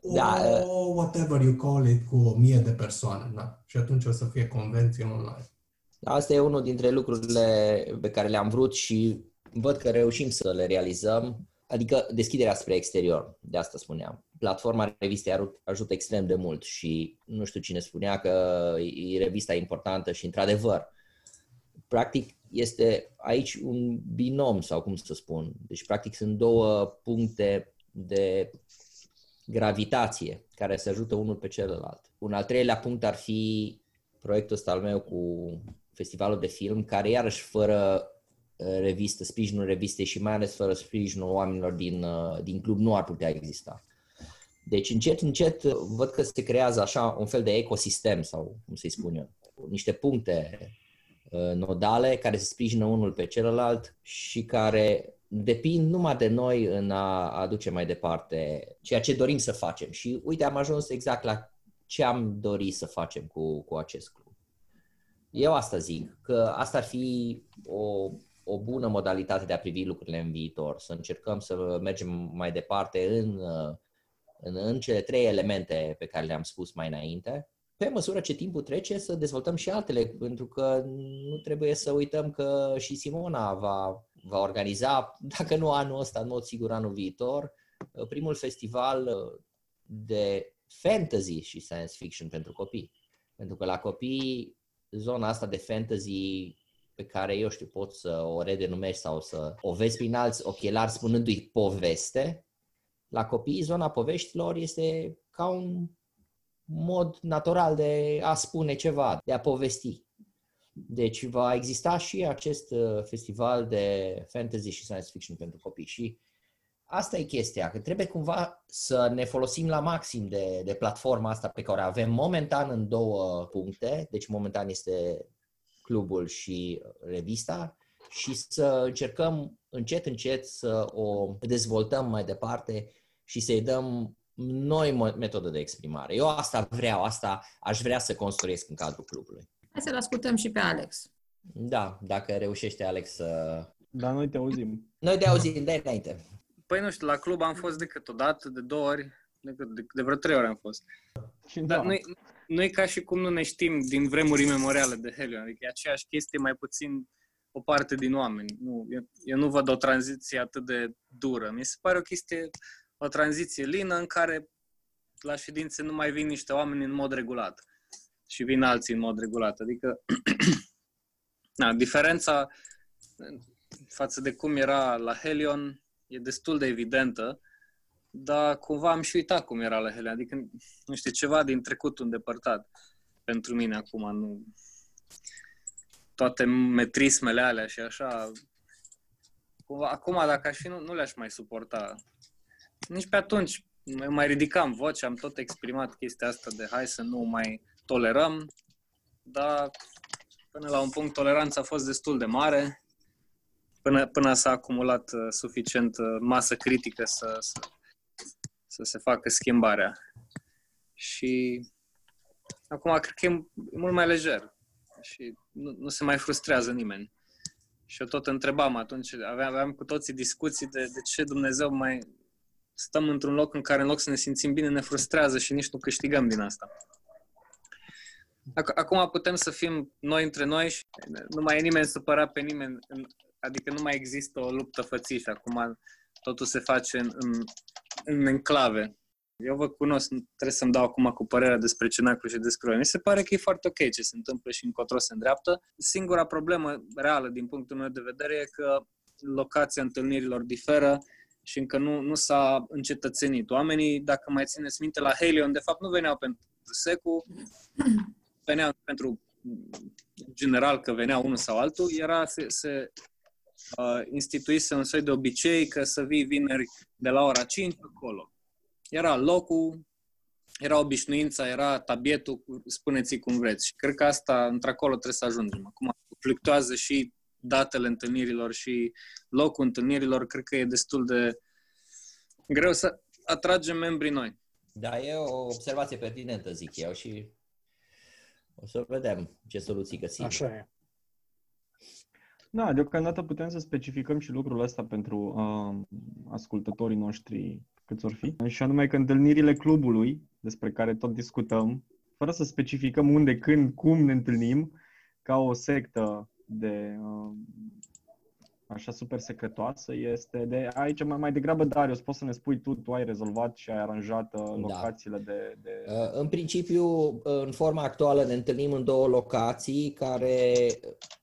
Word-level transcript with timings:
da. 0.03 0.63
O, 0.67 0.93
whatever 0.95 1.41
you 1.41 1.55
call 1.55 1.87
it, 1.87 2.07
cu 2.09 2.17
o 2.17 2.35
mie 2.37 2.59
de 2.59 2.71
persoane. 2.71 3.33
Da. 3.35 3.63
Și 3.67 3.77
atunci 3.77 4.05
o 4.05 4.13
să 4.13 4.25
fie 4.25 4.47
convenție 4.49 5.05
online. 5.05 5.51
Asta 6.05 6.33
e 6.33 6.41
unul 6.41 6.63
dintre 6.63 6.91
lucrurile 6.91 7.85
pe 8.01 8.11
care 8.11 8.29
le-am 8.29 8.49
vrut 8.49 8.75
și 8.75 9.25
văd 9.53 9.77
că 9.77 9.91
reușim 9.91 10.31
să 10.31 10.53
le 10.53 10.67
realizăm, 10.67 11.49
adică 11.67 12.07
deschiderea 12.15 12.55
spre 12.55 12.75
exterior, 12.75 13.39
de 13.41 13.59
asta 13.59 13.79
spuneam 13.79 14.25
platforma 14.41 14.97
revistei 14.99 15.59
ajută 15.65 15.93
extrem 15.93 16.27
de 16.27 16.35
mult 16.35 16.63
și 16.63 17.19
nu 17.25 17.45
știu 17.45 17.61
cine 17.61 17.79
spunea 17.79 18.19
că 18.19 18.75
e 18.79 19.19
revista 19.19 19.55
importantă 19.55 20.13
și 20.13 20.25
într-adevăr, 20.25 20.93
practic 21.89 22.37
este 22.51 23.15
aici 23.17 23.55
un 23.55 24.01
binom 24.15 24.61
sau 24.61 24.83
cum 24.83 24.95
să 24.97 25.15
spun. 25.15 25.53
Deci 25.67 25.87
practic 25.87 26.15
sunt 26.15 26.37
două 26.37 26.85
puncte 26.85 27.73
de 27.91 28.51
gravitație 29.51 30.45
care 30.55 30.77
se 30.77 30.91
ajută 30.91 31.15
unul 31.15 31.35
pe 31.35 31.49
celălalt. 31.49 32.01
Un 32.19 32.33
al 32.33 32.45
treilea 32.45 32.77
punct 32.77 33.05
ar 33.05 33.15
fi 33.15 33.81
proiectul 34.21 34.57
ăsta 34.57 34.71
al 34.71 34.81
meu 34.81 35.01
cu 35.01 35.51
festivalul 35.93 36.41
de 36.41 36.47
film, 36.47 36.85
care 36.85 37.11
iarăși 37.11 37.43
fără 37.43 38.07
uh, 38.57 38.67
revistă, 38.81 39.25
sprijinul 39.25 39.65
revistei 39.65 40.05
și 40.05 40.23
mai 40.23 40.33
ales 40.33 40.55
fără 40.55 40.73
sprijinul 40.73 41.31
oamenilor 41.31 41.73
din, 41.73 42.03
uh, 42.03 42.43
din 42.43 42.61
club 42.61 42.79
nu 42.79 42.97
ar 42.97 43.05
putea 43.05 43.29
exista. 43.29 43.85
Deci 44.65 44.91
încet, 44.91 45.21
încet 45.21 45.63
văd 45.63 46.11
că 46.11 46.23
se 46.23 46.43
creează 46.43 46.81
așa 46.81 47.17
un 47.19 47.27
fel 47.27 47.43
de 47.43 47.55
ecosistem 47.55 48.23
sau 48.23 48.57
cum 48.65 48.75
să-i 48.75 48.91
spun 48.91 49.15
eu, 49.15 49.31
niște 49.69 49.93
puncte 49.93 50.59
uh, 51.31 51.53
nodale 51.55 52.17
care 52.17 52.37
se 52.37 52.45
sprijină 52.45 52.85
unul 52.85 53.13
pe 53.13 53.27
celălalt 53.27 53.97
și 54.03 54.45
care 54.45 55.15
depind 55.33 55.91
numai 55.91 56.17
de 56.17 56.29
noi 56.29 56.65
în 56.65 56.91
a 56.91 57.31
aduce 57.31 57.71
mai 57.71 57.87
departe 57.87 58.67
ceea 58.83 59.01
ce 59.01 59.15
dorim 59.15 59.39
să 59.39 59.53
facem. 59.53 59.91
Și 59.91 60.21
uite, 60.25 60.45
am 60.45 60.57
ajuns 60.57 60.89
exact 60.89 61.25
la 61.25 61.51
ce 61.87 62.05
am 62.05 62.41
dorit 62.41 62.75
să 62.75 62.87
facem 62.87 63.27
cu, 63.27 63.63
cu 63.63 63.77
acest 63.77 64.13
club. 64.13 64.35
Eu 65.31 65.55
asta 65.55 65.79
zic, 65.79 66.19
că 66.23 66.53
asta 66.57 66.79
ar 66.79 66.85
fi 66.85 67.39
o, 67.65 68.11
o 68.45 68.59
bună 68.63 68.89
modalitate 68.89 69.45
de 69.45 69.53
a 69.53 69.59
privi 69.59 69.85
lucrurile 69.85 70.19
în 70.19 70.31
viitor, 70.31 70.79
să 70.79 70.93
încercăm 70.93 71.39
să 71.39 71.79
mergem 71.83 72.31
mai 72.35 72.53
departe 72.53 73.19
în, 73.19 73.41
în, 74.41 74.57
în 74.57 74.81
cele 74.81 75.01
trei 75.01 75.27
elemente 75.27 75.97
pe 75.99 76.07
care 76.07 76.27
le-am 76.27 76.43
spus 76.43 76.73
mai 76.73 76.87
înainte, 76.87 77.49
pe 77.77 77.89
măsură 77.89 78.21
ce 78.21 78.35
timpul 78.35 78.63
trece 78.63 78.99
să 78.99 79.15
dezvoltăm 79.15 79.57
și 79.57 79.71
altele, 79.71 80.07
pentru 80.07 80.47
că 80.47 80.83
nu 81.29 81.37
trebuie 81.37 81.75
să 81.75 81.93
uităm 81.93 82.31
că 82.31 82.75
și 82.79 82.95
Simona 82.95 83.55
va, 83.55 84.05
va 84.23 84.39
organiza, 84.39 85.17
dacă 85.39 85.57
nu 85.57 85.73
anul 85.73 85.99
ăsta, 85.99 86.21
în 86.21 86.29
mod 86.29 86.43
sigur 86.43 86.73
anul 86.73 86.93
viitor, 86.93 87.53
primul 88.09 88.35
festival 88.35 89.09
de 89.83 90.55
fantasy 90.67 91.41
și 91.41 91.61
science 91.61 91.95
fiction 91.97 92.29
pentru 92.29 92.53
copii. 92.53 92.93
Pentru 93.35 93.57
că 93.57 93.65
la 93.65 93.79
copii 93.79 94.57
zona 94.91 95.29
asta 95.29 95.47
de 95.47 95.57
fantasy 95.57 96.55
pe 96.95 97.05
care, 97.05 97.37
eu 97.37 97.49
știu, 97.49 97.67
poți 97.67 98.01
să 98.01 98.23
o 98.23 98.43
redenumești 98.43 99.01
sau 99.01 99.21
să 99.21 99.55
o 99.61 99.73
vezi 99.73 99.97
prin 99.97 100.15
alți 100.15 100.47
ochelari 100.47 100.91
spunându-i 100.91 101.51
poveste, 101.53 102.45
la 103.09 103.27
copii 103.27 103.63
zona 103.63 103.91
poveștilor 103.91 104.57
este 104.57 105.19
ca 105.31 105.49
un 105.49 105.89
mod 106.65 107.19
natural 107.21 107.77
de 107.77 108.21
a 108.23 108.35
spune 108.35 108.75
ceva, 108.75 109.21
de 109.25 109.33
a 109.33 109.41
povesti. 109.41 110.05
Deci 110.89 111.27
va 111.27 111.55
exista 111.55 111.99
și 111.99 112.27
acest 112.27 112.71
uh, 112.71 113.05
festival 113.05 113.67
de 113.67 114.15
fantasy 114.29 114.71
și 114.71 114.85
science 114.85 115.09
fiction 115.11 115.37
pentru 115.37 115.59
copii 115.63 115.87
și 115.87 116.19
asta 116.85 117.19
e 117.19 117.23
chestia, 117.23 117.71
că 117.71 117.79
trebuie 117.79 118.07
cumva 118.07 118.65
să 118.67 119.11
ne 119.15 119.25
folosim 119.25 119.69
la 119.69 119.81
maxim 119.81 120.29
de, 120.29 120.63
de 120.65 120.75
platforma 120.75 121.31
asta 121.31 121.49
pe 121.49 121.63
care 121.63 121.81
o 121.81 121.85
avem 121.85 122.11
momentan 122.11 122.71
în 122.71 122.89
două 122.89 123.47
puncte, 123.47 124.09
deci 124.11 124.27
momentan 124.27 124.69
este 124.69 125.27
clubul 125.83 126.27
și 126.27 126.83
revista, 127.01 127.77
și 128.11 128.35
să 128.35 128.83
încercăm 128.85 129.59
încet, 129.69 130.07
încet 130.07 130.47
să 130.47 130.87
o 130.93 131.37
dezvoltăm 131.41 132.09
mai 132.09 132.25
departe 132.25 132.93
și 133.25 133.41
să-i 133.41 133.63
dăm 133.63 134.17
noi 134.45 134.93
metodă 135.17 135.49
de 135.49 135.59
exprimare. 135.59 136.15
Eu 136.15 136.29
asta 136.29 136.69
vreau, 136.71 137.03
asta 137.03 137.41
aș 137.61 137.81
vrea 137.81 137.99
să 137.99 138.15
construiesc 138.15 138.69
în 138.69 138.75
cadrul 138.75 139.05
clubului. 139.05 139.49
Hai 139.73 139.83
să-l 139.83 139.97
ascultăm 139.97 140.37
și 140.37 140.51
pe 140.51 140.59
Alex. 140.59 141.11
Da, 141.41 141.99
dacă 142.03 142.33
reușește 142.33 142.85
Alex 142.85 143.11
să... 143.11 143.63
Da, 143.91 144.13
noi 144.13 144.29
te 144.29 144.37
auzim. 144.37 144.95
Noi 144.99 145.19
te 145.19 145.29
auzim, 145.29 145.65
de 145.65 145.81
înainte. 145.85 146.17
Păi 146.67 146.81
nu 146.81 146.91
știu, 146.91 147.07
la 147.07 147.17
club 147.17 147.43
am 147.43 147.55
fost 147.55 147.79
decât 147.79 148.09
o 148.09 148.13
dată, 148.13 148.49
de 148.49 148.61
două 148.61 148.89
ori, 148.89 149.13
de, 149.41 149.53
de, 149.75 149.87
de 149.95 150.03
vreo 150.03 150.17
trei 150.17 150.37
ori 150.37 150.47
am 150.47 150.57
fost. 150.61 150.85
Și 151.47 151.61
Dar 151.61 151.79
da. 151.79 151.85
nu, 151.85 151.95
nu 152.47 152.63
e 152.63 152.69
ca 152.69 152.87
și 152.87 153.03
cum 153.03 153.21
nu 153.21 153.31
ne 153.31 153.43
știm 153.43 153.81
din 153.81 154.09
vremuri 154.09 154.45
memoriale 154.45 154.95
de 154.95 155.15
Helion, 155.17 155.43
adică 155.43 155.59
e 155.61 155.69
aceeași 155.69 156.07
chestie, 156.07 156.39
mai 156.39 156.55
puțin 156.55 157.09
o 157.51 157.61
parte 157.61 157.95
din 157.95 158.15
oameni. 158.15 158.57
Nu, 158.61 158.87
eu, 158.91 159.09
eu 159.25 159.39
nu 159.39 159.51
văd 159.51 159.69
o 159.69 159.77
tranziție 159.77 160.39
atât 160.39 160.67
de 160.67 160.93
dură. 161.07 161.51
Mi 161.51 161.65
se 161.65 161.77
pare 161.81 161.99
o 161.99 162.03
chestie, 162.03 162.51
o 162.97 163.09
tranziție 163.09 163.65
lină 163.65 163.95
în 163.95 164.07
care 164.07 164.49
la 165.21 165.37
ședințe 165.37 165.83
nu 165.83 165.93
mai 165.93 166.13
vin 166.13 166.27
niște 166.27 166.53
oameni 166.53 166.85
în 166.85 166.93
mod 166.93 167.13
regulat 167.13 167.61
și 168.31 168.45
vin 168.45 168.63
alții 168.63 168.95
în 168.95 169.01
mod 169.01 169.19
regulat. 169.19 169.61
Adică 169.61 170.01
na, 171.61 171.73
diferența 171.73 172.49
față 173.89 174.21
de 174.21 174.33
cum 174.33 174.57
era 174.57 174.97
la 174.97 175.15
Helion 175.15 175.83
e 176.07 176.19
destul 176.19 176.59
de 176.59 176.67
evidentă, 176.67 177.41
dar 178.11 178.59
cumva 178.59 178.91
am 178.91 179.01
și 179.01 179.17
uitat 179.17 179.45
cum 179.45 179.61
era 179.61 179.79
la 179.79 179.91
Helion. 179.91 180.13
Adică, 180.13 180.49
nu 180.85 180.95
știu, 180.95 181.11
ceva 181.11 181.43
din 181.43 181.63
trecutul 181.63 182.05
îndepărtat 182.05 182.71
pentru 183.25 183.55
mine 183.55 183.77
acum. 183.77 184.17
Nu... 184.17 184.43
Toate 186.15 186.45
metrismele 186.45 187.41
alea 187.41 187.67
și 187.67 187.81
așa. 187.81 188.33
Cumva, 189.65 189.91
acum, 189.91 190.15
dacă 190.15 190.49
aș 190.49 190.57
fi, 190.57 190.69
nu, 190.69 190.81
nu 190.81 190.95
le-aș 190.95 191.15
mai 191.15 191.31
suporta. 191.31 191.95
Nici 192.89 193.09
pe 193.09 193.17
atunci 193.17 193.65
eu 193.83 194.13
mai 194.13 194.27
ridicam 194.27 194.73
voce, 194.73 195.07
am 195.07 195.15
tot 195.15 195.39
exprimat 195.39 195.95
chestia 195.95 196.29
asta 196.29 196.51
de 196.57 196.69
hai 196.71 196.87
să 196.87 197.03
nu 197.03 197.19
mai 197.19 197.69
tolerăm, 197.93 198.47
dar 199.23 199.71
până 200.51 200.69
la 200.69 200.81
un 200.81 200.91
punct 200.91 201.15
toleranța 201.15 201.61
a 201.61 201.65
fost 201.65 201.87
destul 201.87 202.19
de 202.19 202.25
mare, 202.25 202.83
până, 203.83 204.07
până 204.07 204.33
s-a 204.33 204.51
acumulat 204.51 205.13
uh, 205.13 205.27
suficient 205.31 205.99
uh, 205.99 206.17
masă 206.21 206.57
critică 206.57 207.05
să, 207.05 207.37
să, 207.41 207.61
să 208.67 208.83
se 208.83 208.99
facă 208.99 209.29
schimbarea. 209.29 209.93
Și 210.95 211.61
acum 212.69 212.99
cred 212.99 213.15
că 213.15 213.27
e 213.27 213.47
mult 213.55 213.93
mai 213.93 214.07
lejer 214.07 214.55
și 215.01 215.35
nu, 215.51 215.75
nu 215.79 215.89
se 215.89 216.05
mai 216.05 216.19
frustrează 216.19 216.73
nimeni. 216.73 217.13
Și 217.87 218.01
eu 218.01 218.07
tot 218.07 218.27
întrebam 218.27 218.77
atunci, 218.77 219.15
aveam, 219.15 219.53
aveam 219.53 219.73
cu 219.73 219.85
toții 219.85 220.13
discuții 220.15 220.67
de, 220.67 220.81
de 220.81 221.01
ce 221.05 221.25
Dumnezeu 221.25 221.71
mai 221.71 221.99
stăm 222.75 223.09
într-un 223.09 223.35
loc 223.35 223.55
în 223.55 223.63
care 223.63 223.83
în 223.83 223.89
loc 223.89 224.01
să 224.01 224.11
ne 224.11 224.17
simțim 224.17 224.53
bine, 224.53 224.69
ne 224.69 224.81
frustrează 224.81 225.39
și 225.39 225.53
nici 225.53 225.71
nu 225.71 225.79
câștigăm 225.79 226.29
din 226.29 226.41
asta. 226.41 226.69
Acum 228.75 229.09
putem 229.11 229.35
să 229.35 229.51
fim 229.51 229.95
noi 229.99 230.25
între 230.25 230.45
noi 230.45 230.71
și 230.71 230.85
nu 231.29 231.43
mai 231.43 231.57
e 231.59 231.61
nimeni 231.61 231.87
supărat 231.87 232.33
pe 232.33 232.41
nimeni, 232.41 232.79
adică 233.39 233.73
nu 233.73 233.83
mai 233.83 233.95
există 233.95 234.41
o 234.41 234.51
luptă 234.51 234.83
fățiș. 234.83 235.27
Acum 235.27 235.79
totul 236.23 236.47
se 236.47 236.59
face 236.59 236.99
în, 236.99 237.11
în, 237.13 237.33
în 238.05 238.27
enclave. 238.27 238.95
Eu 239.37 239.57
vă 239.57 239.69
cunosc, 239.69 240.11
nu 240.11 240.19
trebuie 240.19 240.57
să-mi 240.57 240.73
dau 240.73 240.85
acum 240.85 241.11
cu 241.11 241.27
părerea 241.27 241.57
despre 241.57 241.89
cenacru 241.89 242.29
și 242.29 242.39
despre 242.39 242.69
noi. 242.69 242.79
Mi 242.79 242.85
se 242.85 242.99
pare 242.99 243.23
că 243.23 243.35
e 243.35 243.37
foarte 243.37 243.69
ok 243.69 243.91
ce 243.91 244.03
se 244.03 244.17
întâmplă 244.17 244.51
și 244.51 244.65
încotro 244.65 244.99
se 244.99 245.13
îndreaptă. 245.13 245.63
Singura 245.77 246.25
problemă 246.27 246.85
reală 246.97 247.29
din 247.29 247.47
punctul 247.47 247.77
meu 247.77 247.89
de 247.89 248.01
vedere 248.01 248.35
e 248.35 248.45
că 248.45 248.87
locația 249.21 249.83
întâlnirilor 249.83 250.43
diferă 250.43 250.99
și 251.43 251.59
încă 251.59 251.79
nu, 251.79 252.01
nu 252.01 252.15
s-a 252.15 252.65
încetățenit. 252.69 253.51
Oamenii, 253.51 254.01
dacă 254.01 254.31
mai 254.31 254.45
țineți 254.45 254.81
minte, 254.81 255.01
la 255.01 255.13
Helion, 255.13 255.53
de 255.53 255.59
fapt, 255.59 255.81
nu 255.81 255.89
veneau 255.89 256.17
pentru 256.17 256.43
secu, 256.63 257.25
veneau 258.51 258.73
pentru 258.85 259.21
general 260.35 260.81
că 260.81 260.93
venea 260.93 261.19
unul 261.19 261.37
sau 261.37 261.59
altul, 261.59 261.91
era 261.99 262.25
se, 262.25 262.49
se 262.49 262.93
uh, 263.79 264.03
instituise 264.13 264.75
un 264.75 264.85
soi 264.85 265.03
de 265.03 265.11
obicei 265.11 265.67
că 265.69 265.85
să 265.85 266.03
vii 266.03 266.25
vineri 266.25 266.65
de 266.97 267.09
la 267.09 267.23
ora 267.23 267.45
5 267.45 267.75
acolo. 267.81 268.33
Era 268.89 269.17
locul, 269.17 269.81
era 270.59 270.79
obișnuința, 270.79 271.49
era 271.49 271.81
tabietul, 271.81 272.45
spuneți 272.67 273.19
cum 273.19 273.39
vreți. 273.39 273.67
Și 273.67 273.75
cred 273.77 273.95
că 273.95 274.05
asta, 274.05 274.47
într-acolo 274.47 274.93
trebuie 274.93 275.13
să 275.13 275.25
ajungem. 275.25 275.67
Acum 275.67 275.93
fluctuează 276.19 276.75
și 276.75 277.13
datele 277.39 277.87
întâlnirilor 277.87 278.53
și 278.53 278.93
locul 279.29 279.65
întâlnirilor, 279.65 280.27
cred 280.27 280.43
că 280.43 280.57
e 280.57 280.65
destul 280.65 281.07
de 281.07 281.39
greu 282.47 282.73
să 282.73 283.01
atragem 283.25 283.77
membrii 283.77 284.11
noi. 284.11 284.39
Da, 284.73 284.99
e 284.99 285.15
o 285.15 285.47
observație 285.47 285.97
pertinentă, 285.97 286.53
zic 286.53 286.77
eu, 286.77 286.93
și 286.93 287.29
o 288.63 288.67
să 288.67 288.85
vedem 288.89 289.31
ce 289.47 289.59
soluții 289.59 289.99
găsim. 289.99 290.25
Așa 290.25 290.45
e. 290.45 290.69
Da, 292.51 292.73
deocamdată 292.73 293.23
putem 293.23 293.49
să 293.49 293.59
specificăm 293.59 294.19
și 294.19 294.31
lucrul 294.31 294.61
ăsta 294.61 294.85
pentru 294.85 295.19
uh, 295.19 295.99
ascultătorii 296.29 296.97
noștri 296.97 297.63
câți 297.85 298.05
or 298.05 298.13
fi, 298.13 298.35
și 298.47 298.63
anume 298.63 298.87
că 298.87 298.97
întâlnirile 298.97 299.53
clubului, 299.53 300.23
despre 300.41 300.73
care 300.73 300.95
tot 300.95 301.15
discutăm, 301.15 301.85
fără 302.17 302.31
să 302.31 302.45
specificăm 302.45 303.09
unde, 303.09 303.39
când, 303.39 303.75
cum 303.75 304.05
ne 304.05 304.13
întâlnim, 304.13 304.73
ca 305.23 305.37
o 305.37 305.53
sectă 305.53 306.29
de 306.45 306.97
uh, 307.01 307.33
așa 308.73 308.93
super 308.93 309.19
secretoasă 309.19 309.95
este 309.95 310.39
de 310.39 310.69
aici 310.75 311.05
mai, 311.05 311.17
mai 311.17 311.33
degrabă 311.33 311.65
Darius, 311.65 312.01
poți 312.01 312.19
să 312.19 312.25
ne 312.25 312.33
spui 312.33 312.61
tu, 312.61 312.75
tu 312.75 312.93
ai 312.93 313.05
rezolvat 313.05 313.57
și 313.57 313.71
ai 313.71 313.81
aranjat 313.81 314.35
uh, 314.35 314.57
locațiile 314.57 315.19
da. 315.19 315.33
de, 315.33 315.59
de... 315.63 315.85
Uh, 315.87 316.11
în 316.13 316.29
principiu, 316.29 316.85
în 317.23 317.53
forma 317.53 317.83
actuală 317.83 318.25
ne 318.25 318.35
întâlnim 318.35 318.73
în 318.73 318.85
două 318.85 319.07
locații 319.07 319.91
care 319.91 320.67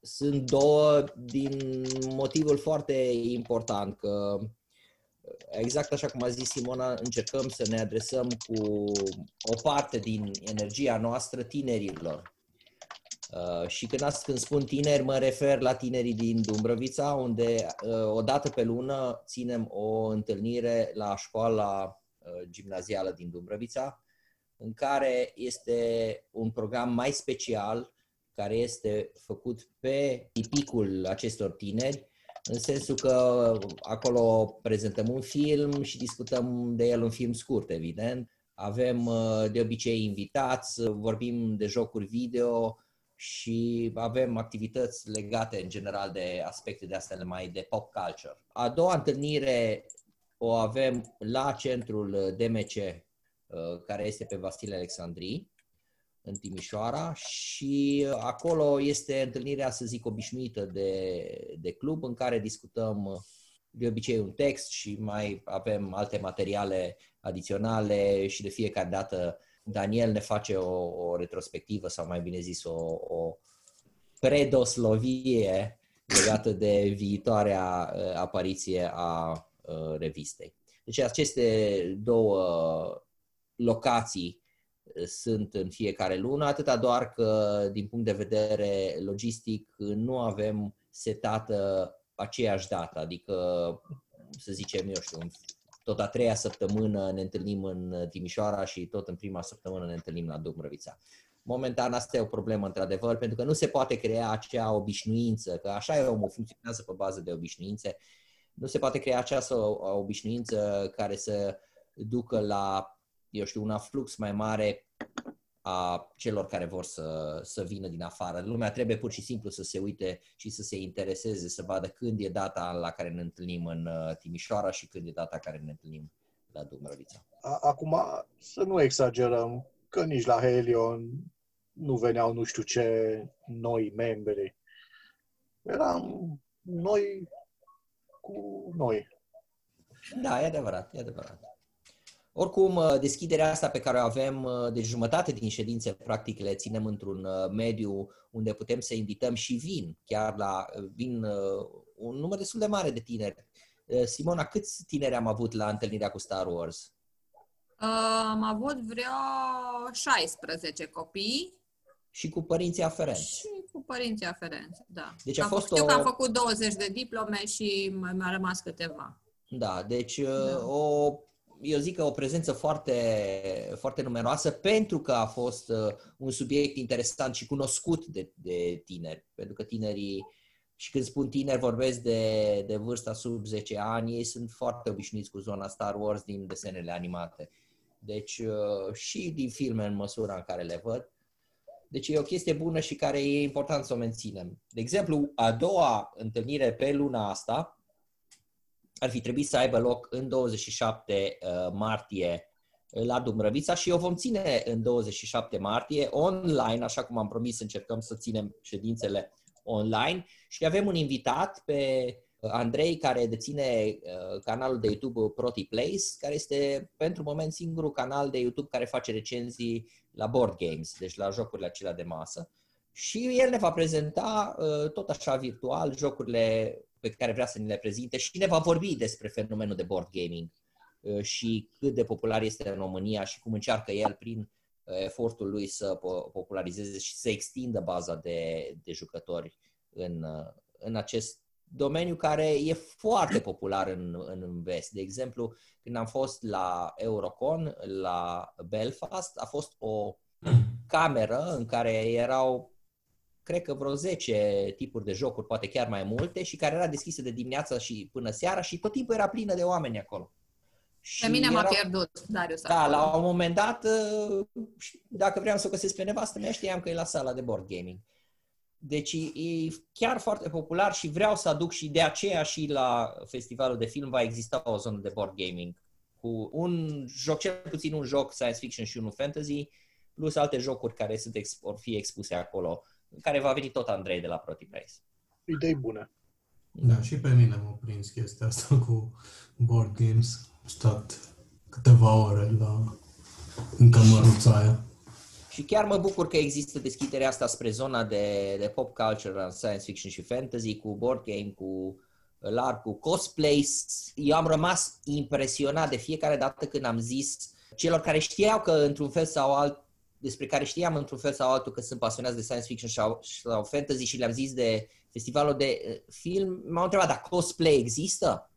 sunt 0.01 0.49
două 0.49 1.03
din 1.15 1.83
motivul 2.15 2.57
foarte 2.57 2.93
important 3.23 3.97
că 3.97 4.39
exact 5.49 5.93
așa 5.93 6.07
cum 6.07 6.23
a 6.23 6.27
zis 6.27 6.49
Simona, 6.49 6.93
încercăm 7.03 7.47
să 7.47 7.65
ne 7.69 7.79
adresăm 7.79 8.27
cu 8.47 8.85
o 9.41 9.61
parte 9.61 9.97
din 9.97 10.31
energia 10.45 10.97
noastră 10.97 11.43
tinerilor 11.43 12.36
Uh, 13.31 13.67
și 13.67 13.85
când, 13.85 14.01
când 14.23 14.37
spun 14.37 14.65
tineri, 14.65 15.03
mă 15.03 15.17
refer 15.17 15.61
la 15.61 15.75
tinerii 15.75 16.13
din 16.13 16.41
Dumbrăvița, 16.41 17.13
unde 17.13 17.65
uh, 17.85 18.11
o 18.11 18.21
dată 18.21 18.49
pe 18.49 18.63
lună 18.63 19.23
ținem 19.25 19.67
o 19.69 20.05
întâlnire 20.05 20.91
la 20.93 21.15
școala 21.15 22.01
uh, 22.17 22.47
gimnazială 22.49 23.11
din 23.11 23.29
Dumbrăvița, 23.29 24.01
în 24.57 24.73
care 24.73 25.31
este 25.35 26.23
un 26.31 26.51
program 26.51 26.93
mai 26.93 27.11
special 27.11 27.93
care 28.33 28.55
este 28.55 29.11
făcut 29.19 29.69
pe 29.79 30.29
tipicul 30.31 31.05
acestor 31.05 31.51
tineri, 31.51 32.09
în 32.43 32.59
sensul 32.59 32.95
că 32.95 33.57
acolo 33.79 34.45
prezentăm 34.61 35.09
un 35.09 35.21
film 35.21 35.81
și 35.81 35.97
discutăm 35.97 36.75
de 36.75 36.87
el 36.87 37.03
un 37.03 37.09
film 37.09 37.33
scurt, 37.33 37.69
evident. 37.69 38.31
Avem 38.53 39.05
uh, 39.05 39.45
de 39.51 39.61
obicei 39.61 40.03
invitați, 40.03 40.89
vorbim 40.89 41.55
de 41.55 41.65
jocuri 41.65 42.05
video 42.05 42.77
și 43.19 43.91
avem 43.95 44.37
activități 44.37 45.09
legate 45.09 45.61
în 45.61 45.69
general 45.69 46.11
de 46.11 46.41
aspecte 46.45 46.85
de 46.85 46.95
astea 46.95 47.17
mai 47.23 47.47
de 47.47 47.65
pop 47.69 47.91
culture. 47.91 48.41
A 48.51 48.69
doua 48.69 48.95
întâlnire 48.95 49.85
o 50.37 50.51
avem 50.51 51.15
la 51.19 51.51
centrul 51.51 52.35
DMC, 52.37 52.75
uh, 52.75 53.83
care 53.85 54.05
este 54.07 54.25
pe 54.25 54.35
Vasile 54.35 54.75
Alexandrii, 54.75 55.51
în 56.21 56.35
Timișoara 56.35 57.13
și 57.13 58.07
acolo 58.19 58.81
este 58.81 59.21
întâlnirea, 59.21 59.71
să 59.71 59.85
zic, 59.85 60.05
obișnuită 60.05 60.65
de, 60.65 61.21
de 61.59 61.71
club 61.71 62.03
în 62.03 62.13
care 62.13 62.39
discutăm 62.39 63.25
de 63.69 63.87
obicei 63.87 64.19
un 64.19 64.31
text 64.31 64.69
și 64.69 64.97
mai 64.99 65.41
avem 65.45 65.93
alte 65.93 66.17
materiale 66.17 66.97
adiționale 67.19 68.27
și 68.27 68.41
de 68.41 68.49
fiecare 68.49 68.89
dată 68.89 69.39
Daniel 69.69 70.11
ne 70.11 70.19
face 70.19 70.55
o, 70.55 71.09
o 71.09 71.15
retrospectivă 71.15 71.87
sau 71.87 72.07
mai 72.07 72.21
bine 72.21 72.39
zis 72.39 72.63
o, 72.63 72.75
o 73.07 73.37
predoslovie 74.19 75.79
legată 76.05 76.51
de 76.51 76.93
viitoarea 76.95 77.93
uh, 77.95 78.13
apariție 78.15 78.89
a 78.93 79.31
uh, 79.61 79.97
revistei. 79.97 80.55
Deci 80.83 80.99
aceste 80.99 81.81
două 82.03 83.03
locații 83.55 84.41
sunt 85.05 85.53
în 85.53 85.69
fiecare 85.69 86.17
lună, 86.17 86.45
atâta 86.45 86.77
doar 86.77 87.11
că 87.11 87.59
din 87.71 87.87
punct 87.87 88.05
de 88.05 88.11
vedere 88.11 88.97
logistic 88.99 89.75
nu 89.77 90.19
avem 90.19 90.75
setată 90.89 91.91
aceeași 92.15 92.67
dată, 92.67 92.99
adică 92.99 93.35
să 94.39 94.51
zicem, 94.51 94.87
eu 94.87 95.01
știu, 95.01 95.17
tot 95.87 95.99
a 95.99 96.07
treia 96.07 96.35
săptămână 96.35 97.11
ne 97.11 97.21
întâlnim 97.21 97.63
în 97.63 98.07
Timișoara 98.09 98.65
și 98.65 98.85
tot 98.85 99.07
în 99.07 99.15
prima 99.15 99.41
săptămână 99.41 99.85
ne 99.85 99.93
întâlnim 99.93 100.27
la 100.27 100.37
Dumbrăvița. 100.37 100.97
Momentan 101.41 101.93
asta 101.93 102.17
e 102.17 102.19
o 102.19 102.25
problemă, 102.25 102.65
într-adevăr, 102.65 103.17
pentru 103.17 103.37
că 103.37 103.43
nu 103.43 103.53
se 103.53 103.67
poate 103.67 103.95
crea 103.95 104.29
acea 104.29 104.73
obișnuință, 104.73 105.57
că 105.57 105.69
așa 105.69 105.97
e 105.97 106.03
omul, 106.03 106.29
funcționează 106.29 106.83
pe 106.83 106.93
bază 106.95 107.21
de 107.21 107.31
obișnuințe, 107.31 107.97
nu 108.53 108.67
se 108.67 108.79
poate 108.79 108.99
crea 108.99 109.17
această 109.17 109.55
obișnuință 109.79 110.91
care 110.95 111.15
să 111.15 111.59
ducă 111.93 112.39
la 112.39 112.97
eu 113.29 113.45
știu, 113.45 113.63
un 113.63 113.69
aflux 113.69 114.15
mai 114.15 114.31
mare 114.31 114.86
a 115.69 116.07
celor 116.15 116.45
care 116.45 116.65
vor 116.65 116.83
să, 116.83 117.39
să 117.43 117.63
vină 117.63 117.87
din 117.87 118.01
afară. 118.01 118.41
Lumea 118.41 118.71
trebuie 118.71 118.97
pur 118.97 119.11
și 119.11 119.21
simplu 119.21 119.49
să 119.49 119.63
se 119.63 119.79
uite 119.79 120.19
și 120.35 120.49
să 120.49 120.61
se 120.61 120.75
intereseze, 120.75 121.47
să 121.47 121.63
vadă 121.63 121.87
când 121.87 122.19
e 122.19 122.29
data 122.29 122.71
la 122.71 122.91
care 122.91 123.09
ne 123.09 123.21
întâlnim 123.21 123.65
în 123.65 123.85
uh, 123.85 124.17
Timișoara 124.17 124.71
și 124.71 124.87
când 124.87 125.07
e 125.07 125.11
data 125.11 125.37
care 125.37 125.57
ne 125.57 125.69
întâlnim 125.69 126.11
la 126.51 126.63
Dumbrăvița. 126.63 127.25
Acum, 127.61 127.95
să 128.37 128.63
nu 128.63 128.81
exagerăm, 128.81 129.67
că 129.89 130.05
nici 130.05 130.25
la 130.25 130.39
Helion 130.39 131.09
nu 131.71 131.95
veneau 131.95 132.33
nu 132.33 132.43
știu 132.43 132.63
ce 132.63 133.27
noi 133.45 133.93
membri. 133.95 134.55
Eram 135.61 136.39
noi 136.61 137.29
cu 138.21 138.69
noi. 138.75 139.07
Da, 140.21 140.41
e 140.41 140.45
adevărat, 140.45 140.93
e 140.93 140.99
adevărat. 140.99 141.46
Oricum, 142.39 142.75
uh, 142.75 142.99
deschiderea 142.99 143.51
asta 143.51 143.69
pe 143.69 143.79
care 143.79 143.97
o 143.97 144.01
avem, 144.01 144.43
uh, 144.43 144.73
de 144.73 144.81
jumătate 144.81 145.31
din 145.31 145.49
ședințe, 145.49 145.93
practic, 145.93 146.39
le 146.39 146.55
ținem 146.55 146.85
într-un 146.85 147.25
uh, 147.25 147.49
mediu 147.51 148.07
unde 148.31 148.53
putem 148.53 148.79
să 148.79 148.93
invităm 148.93 149.33
și 149.33 149.53
vin, 149.53 149.97
chiar 150.05 150.35
la 150.35 150.65
vin 150.95 151.23
un 151.95 152.15
număr 152.15 152.37
destul 152.37 152.59
de 152.59 152.65
mare 152.65 152.91
de 152.91 152.99
tineri. 152.99 153.45
Simona, 154.05 154.45
câți 154.45 154.83
tineri 154.87 155.15
am 155.15 155.27
avut 155.27 155.53
la 155.53 155.69
întâlnirea 155.69 156.09
cu 156.09 156.17
Star 156.17 156.47
Wars? 156.47 156.91
Am 158.29 158.43
avut 158.43 158.81
vreo 158.81 159.13
16 159.91 160.85
copii. 160.85 161.53
Și 162.09 162.29
cu 162.29 162.43
părinții 162.43 162.83
aferenți. 162.83 163.37
Și 163.37 163.47
cu 163.71 163.83
părinții 163.83 164.25
aferenți, 164.25 164.81
da. 164.87 165.15
Deci 165.23 165.39
a 165.39 165.43
am 165.43 165.49
fost 165.49 165.65
știu 165.65 165.83
o... 165.83 165.85
că 165.85 165.93
am 165.93 166.03
făcut 166.03 166.33
20 166.33 166.73
de 166.73 166.89
diplome 166.93 167.45
și 167.45 167.95
mai 167.99 168.13
mi-a 168.13 168.31
rămas 168.31 168.59
câteva. 168.59 169.21
Da, 169.49 169.83
deci 169.87 170.19
da. 170.19 170.65
o 170.65 171.13
eu 171.61 171.79
zic 171.79 171.95
că 171.95 172.03
o 172.03 172.11
prezență 172.11 172.51
foarte, 172.51 172.93
foarte 173.75 174.01
numeroasă 174.01 174.51
pentru 174.51 174.99
că 174.99 175.11
a 175.11 175.25
fost 175.25 175.69
uh, 175.69 175.95
un 176.17 176.31
subiect 176.31 176.75
interesant 176.75 177.35
și 177.35 177.45
cunoscut 177.45 178.05
de, 178.05 178.31
de 178.33 178.81
tineri. 178.85 179.25
Pentru 179.35 179.53
că 179.53 179.63
tinerii, 179.63 180.25
și 180.75 180.91
când 180.91 181.03
spun 181.03 181.29
tineri, 181.29 181.59
vorbesc 181.59 181.99
de, 181.99 182.63
de 182.67 182.75
vârsta 182.75 183.13
sub 183.13 183.45
10 183.45 183.77
ani, 183.77 184.15
ei 184.15 184.23
sunt 184.23 184.49
foarte 184.49 184.89
obișnuiți 184.89 185.31
cu 185.31 185.39
zona 185.39 185.67
Star 185.67 185.95
Wars 185.95 186.21
din 186.21 186.47
desenele 186.47 186.91
animate. 186.91 187.49
Deci 187.99 188.37
uh, 188.37 188.93
și 188.93 189.31
din 189.31 189.49
filme 189.49 189.85
în 189.85 189.95
măsura 189.95 190.35
în 190.35 190.43
care 190.47 190.63
le 190.63 190.81
văd. 190.83 191.11
Deci 191.89 192.07
e 192.07 192.19
o 192.19 192.21
chestie 192.21 192.53
bună 192.53 192.79
și 192.79 192.95
care 192.95 193.19
e 193.19 193.41
important 193.41 193.85
să 193.85 193.93
o 193.93 193.97
menținem. 193.97 194.61
De 194.69 194.81
exemplu, 194.81 195.31
a 195.35 195.51
doua 195.51 196.13
întâlnire 196.15 196.73
pe 196.73 196.91
luna 196.91 197.29
asta, 197.29 197.76
ar 198.99 199.09
fi 199.09 199.21
trebuit 199.21 199.47
să 199.47 199.57
aibă 199.57 199.79
loc 199.79 200.07
în 200.09 200.27
27 200.27 201.37
uh, 201.41 201.71
martie 201.73 202.51
uh, 202.89 203.03
la 203.03 203.19
Dumbrăvița 203.19 203.73
și 203.73 203.91
o 203.91 203.97
vom 203.97 204.15
ține 204.15 204.61
în 204.65 204.81
27 204.81 205.57
martie 205.57 206.07
online, 206.11 206.83
așa 206.83 207.03
cum 207.03 207.17
am 207.17 207.27
promis, 207.27 207.59
încercăm 207.59 207.99
să 207.99 208.15
ținem 208.15 208.55
ședințele 208.61 209.33
online 209.63 210.25
și 210.49 210.65
avem 210.65 210.87
un 210.87 210.95
invitat 210.95 211.61
pe 211.65 212.05
uh, 212.39 212.49
Andrei, 212.51 212.97
care 212.97 213.27
deține 213.27 213.97
canalul 214.43 214.79
de 214.79 214.87
YouTube 214.87 215.31
Proti 215.35 215.65
Place, 215.65 216.03
care 216.19 216.33
este 216.33 216.91
pentru 216.95 217.23
moment 217.23 217.53
singurul 217.53 217.91
canal 217.91 218.29
de 218.29 218.39
YouTube 218.39 218.67
care 218.71 218.85
face 218.85 219.11
recenzii 219.11 219.89
la 220.11 220.27
board 220.27 220.57
games, 220.57 220.95
deci 220.99 221.15
la 221.15 221.29
jocurile 221.29 221.67
acelea 221.67 221.93
de 221.93 222.03
masă. 222.03 222.51
Și 222.99 223.39
el 223.39 223.49
ne 223.49 223.57
va 223.57 223.71
prezenta 223.71 224.55
tot 224.93 225.09
așa 225.09 225.35
virtual 225.35 225.97
jocurile 225.97 226.77
pe 226.99 227.09
care 227.09 227.31
vrea 227.31 227.45
să 227.45 227.59
ni 227.59 227.67
le 227.67 227.77
prezinte 227.77 228.17
și 228.17 228.37
ne 228.37 228.45
va 228.45 228.57
vorbi 228.57 228.95
despre 228.95 229.27
fenomenul 229.27 229.75
de 229.75 229.83
board 229.83 230.07
gaming 230.11 230.49
uh, 230.99 231.21
și 231.21 231.69
cât 231.79 231.93
de 231.93 232.03
popular 232.03 232.41
este 232.41 232.69
în 232.69 232.75
România 232.75 233.23
și 233.23 233.39
cum 233.39 233.53
încearcă 233.53 233.91
el 233.91 234.13
prin 234.13 234.39
uh, 234.83 235.03
efortul 235.03 235.49
lui 235.49 235.67
să 235.67 235.95
popularizeze 236.31 236.99
și 236.99 237.15
să 237.15 237.29
extindă 237.29 237.79
baza 237.79 238.15
de, 238.15 238.71
de 238.83 238.91
jucători 238.91 239.57
în, 239.89 240.23
uh, 240.23 240.53
în 240.77 240.95
acest 240.95 241.39
domeniu 241.63 242.15
care 242.15 242.49
e 242.49 242.73
foarte 242.73 243.39
popular 243.39 243.87
în, 243.87 244.23
în 244.27 244.61
vest. 244.61 244.91
De 244.91 245.01
exemplu, 245.01 245.53
când 245.83 245.95
am 245.95 246.05
fost 246.05 246.43
la 246.43 246.93
Eurocon, 246.95 247.75
la 247.79 248.53
Belfast, 248.67 249.37
a 249.37 249.45
fost 249.45 249.75
o 249.77 250.17
cameră 250.87 251.55
în 251.57 251.65
care 251.65 252.11
erau 252.11 252.76
cred 253.47 253.61
că 253.61 253.73
vreo 253.73 253.93
10 253.93 254.73
tipuri 254.77 255.03
de 255.03 255.11
jocuri, 255.11 255.47
poate 255.47 255.67
chiar 255.67 255.87
mai 255.87 256.03
multe, 256.03 256.43
și 256.43 256.55
care 256.55 256.75
era 256.75 256.87
deschisă 256.87 257.21
de 257.21 257.31
dimineața 257.31 257.77
și 257.77 258.09
până 258.11 258.29
seara 258.29 258.61
și 258.61 258.77
tot 258.77 258.91
timpul 258.91 259.15
era 259.15 259.27
plină 259.29 259.53
de 259.53 259.63
oameni 259.63 259.99
acolo. 259.99 260.31
Și 261.01 261.25
pe 261.25 261.31
mine 261.31 261.49
m-a 261.49 261.59
erau... 261.59 261.71
pierdut 261.71 262.21
Darius 262.27 262.61
Da, 262.61 262.81
acolo. 262.81 262.97
la 262.97 263.15
un 263.15 263.21
moment 263.21 263.55
dat, 263.55 263.85
uh, 263.85 264.45
dacă 265.07 265.39
vreau 265.39 265.57
să 265.57 265.67
o 265.67 265.69
găsesc 265.69 265.95
pe 265.95 266.03
nevastă 266.03 266.39
mea, 266.39 266.51
știam 266.51 266.79
că 266.79 266.89
e 266.89 266.93
la 266.93 267.03
sala 267.03 267.33
de 267.33 267.41
board 267.41 267.67
gaming. 267.67 267.99
Deci 268.77 269.13
e 269.13 269.67
chiar 269.93 270.19
foarte 270.19 270.49
popular 270.49 270.93
și 270.93 271.07
vreau 271.07 271.35
să 271.35 271.49
aduc 271.49 271.71
și 271.71 271.89
de 271.89 272.01
aceea 272.01 272.43
și 272.43 272.65
la 272.69 273.13
festivalul 273.25 273.77
de 273.77 273.85
film 273.85 274.09
va 274.09 274.21
exista 274.21 274.61
o 274.65 274.77
zonă 274.77 274.99
de 274.99 275.11
board 275.13 275.33
gaming 275.35 275.75
cu 276.19 276.49
un 276.51 277.05
joc, 277.07 277.39
cel 277.39 277.61
puțin 277.69 277.93
un 277.93 278.03
joc 278.03 278.33
science 278.33 278.57
fiction 278.57 278.85
și 278.85 278.97
unul 278.97 279.11
fantasy, 279.11 279.69
plus 280.13 280.35
alte 280.35 280.57
jocuri 280.57 280.93
care 280.93 281.17
sunt 281.17 281.35
ex, 281.35 281.59
vor 281.61 281.77
fi 281.79 281.95
expuse 281.95 282.35
acolo 282.35 282.69
în 282.69 282.96
care 283.21 283.39
va 283.39 283.53
veni 283.53 283.69
tot 283.69 283.87
Andrei 283.87 284.21
de 284.21 284.27
la 284.27 284.37
Protiprace. 284.37 284.93
Idei 285.43 285.75
bune. 285.75 286.11
Da, 286.71 287.01
și 287.01 287.19
pe 287.19 287.29
mine 287.29 287.55
m-a 287.63 287.77
prins 287.81 288.09
chestia 288.09 288.47
asta 288.47 288.77
cu 288.77 289.11
board 289.55 289.95
games. 289.95 290.49
Am 290.61 290.67
stat 290.67 291.35
câteva 291.69 292.15
ore 292.15 292.51
la, 292.59 292.97
în 293.77 293.91
cămăruța 293.91 294.57
aia. 294.57 294.81
Și 295.49 295.63
chiar 295.63 295.85
mă 295.85 295.97
bucur 295.97 296.27
că 296.27 296.37
există 296.37 296.79
deschiderea 296.79 297.27
asta 297.27 297.47
spre 297.47 297.69
zona 297.69 298.03
de, 298.03 298.55
de 298.59 298.67
pop 298.67 298.93
culture, 298.93 299.49
science 299.49 299.83
fiction 299.83 300.11
și 300.11 300.21
fantasy, 300.21 300.75
cu 300.75 300.95
board 300.95 301.23
game, 301.25 301.53
cu 301.55 301.99
LARP, 302.39 302.81
cu 302.81 302.93
cosplays. 302.93 303.85
Eu 304.15 304.35
am 304.35 304.47
rămas 304.47 304.99
impresionat 305.03 305.89
de 305.89 305.95
fiecare 305.95 306.37
dată 306.37 306.65
când 306.65 306.85
am 306.85 306.99
zis 306.99 307.53
celor 307.75 307.99
care 307.99 308.19
știau 308.19 308.61
că 308.61 308.71
într-un 308.71 309.09
fel 309.09 309.25
sau 309.25 309.55
alt 309.55 309.83
despre 310.17 310.45
care 310.45 310.63
știam 310.63 310.95
într-un 310.95 311.17
fel 311.17 311.33
sau 311.33 311.51
altul 311.51 311.71
că 311.71 311.81
sunt 311.81 311.99
pasionați 311.99 312.35
de 312.35 312.41
science 312.41 312.65
fiction 312.65 312.89
sau, 312.89 313.19
sau 313.21 313.63
fantasy 313.63 314.03
și 314.03 314.17
le-am 314.17 314.31
zis 314.31 314.53
de 314.53 314.87
festivalul 315.09 315.57
de 315.57 316.03
film, 316.09 316.63
m-au 316.67 316.83
întrebat, 316.83 317.07
dar 317.07 317.21
cosplay 317.21 317.75
există? 317.75 318.51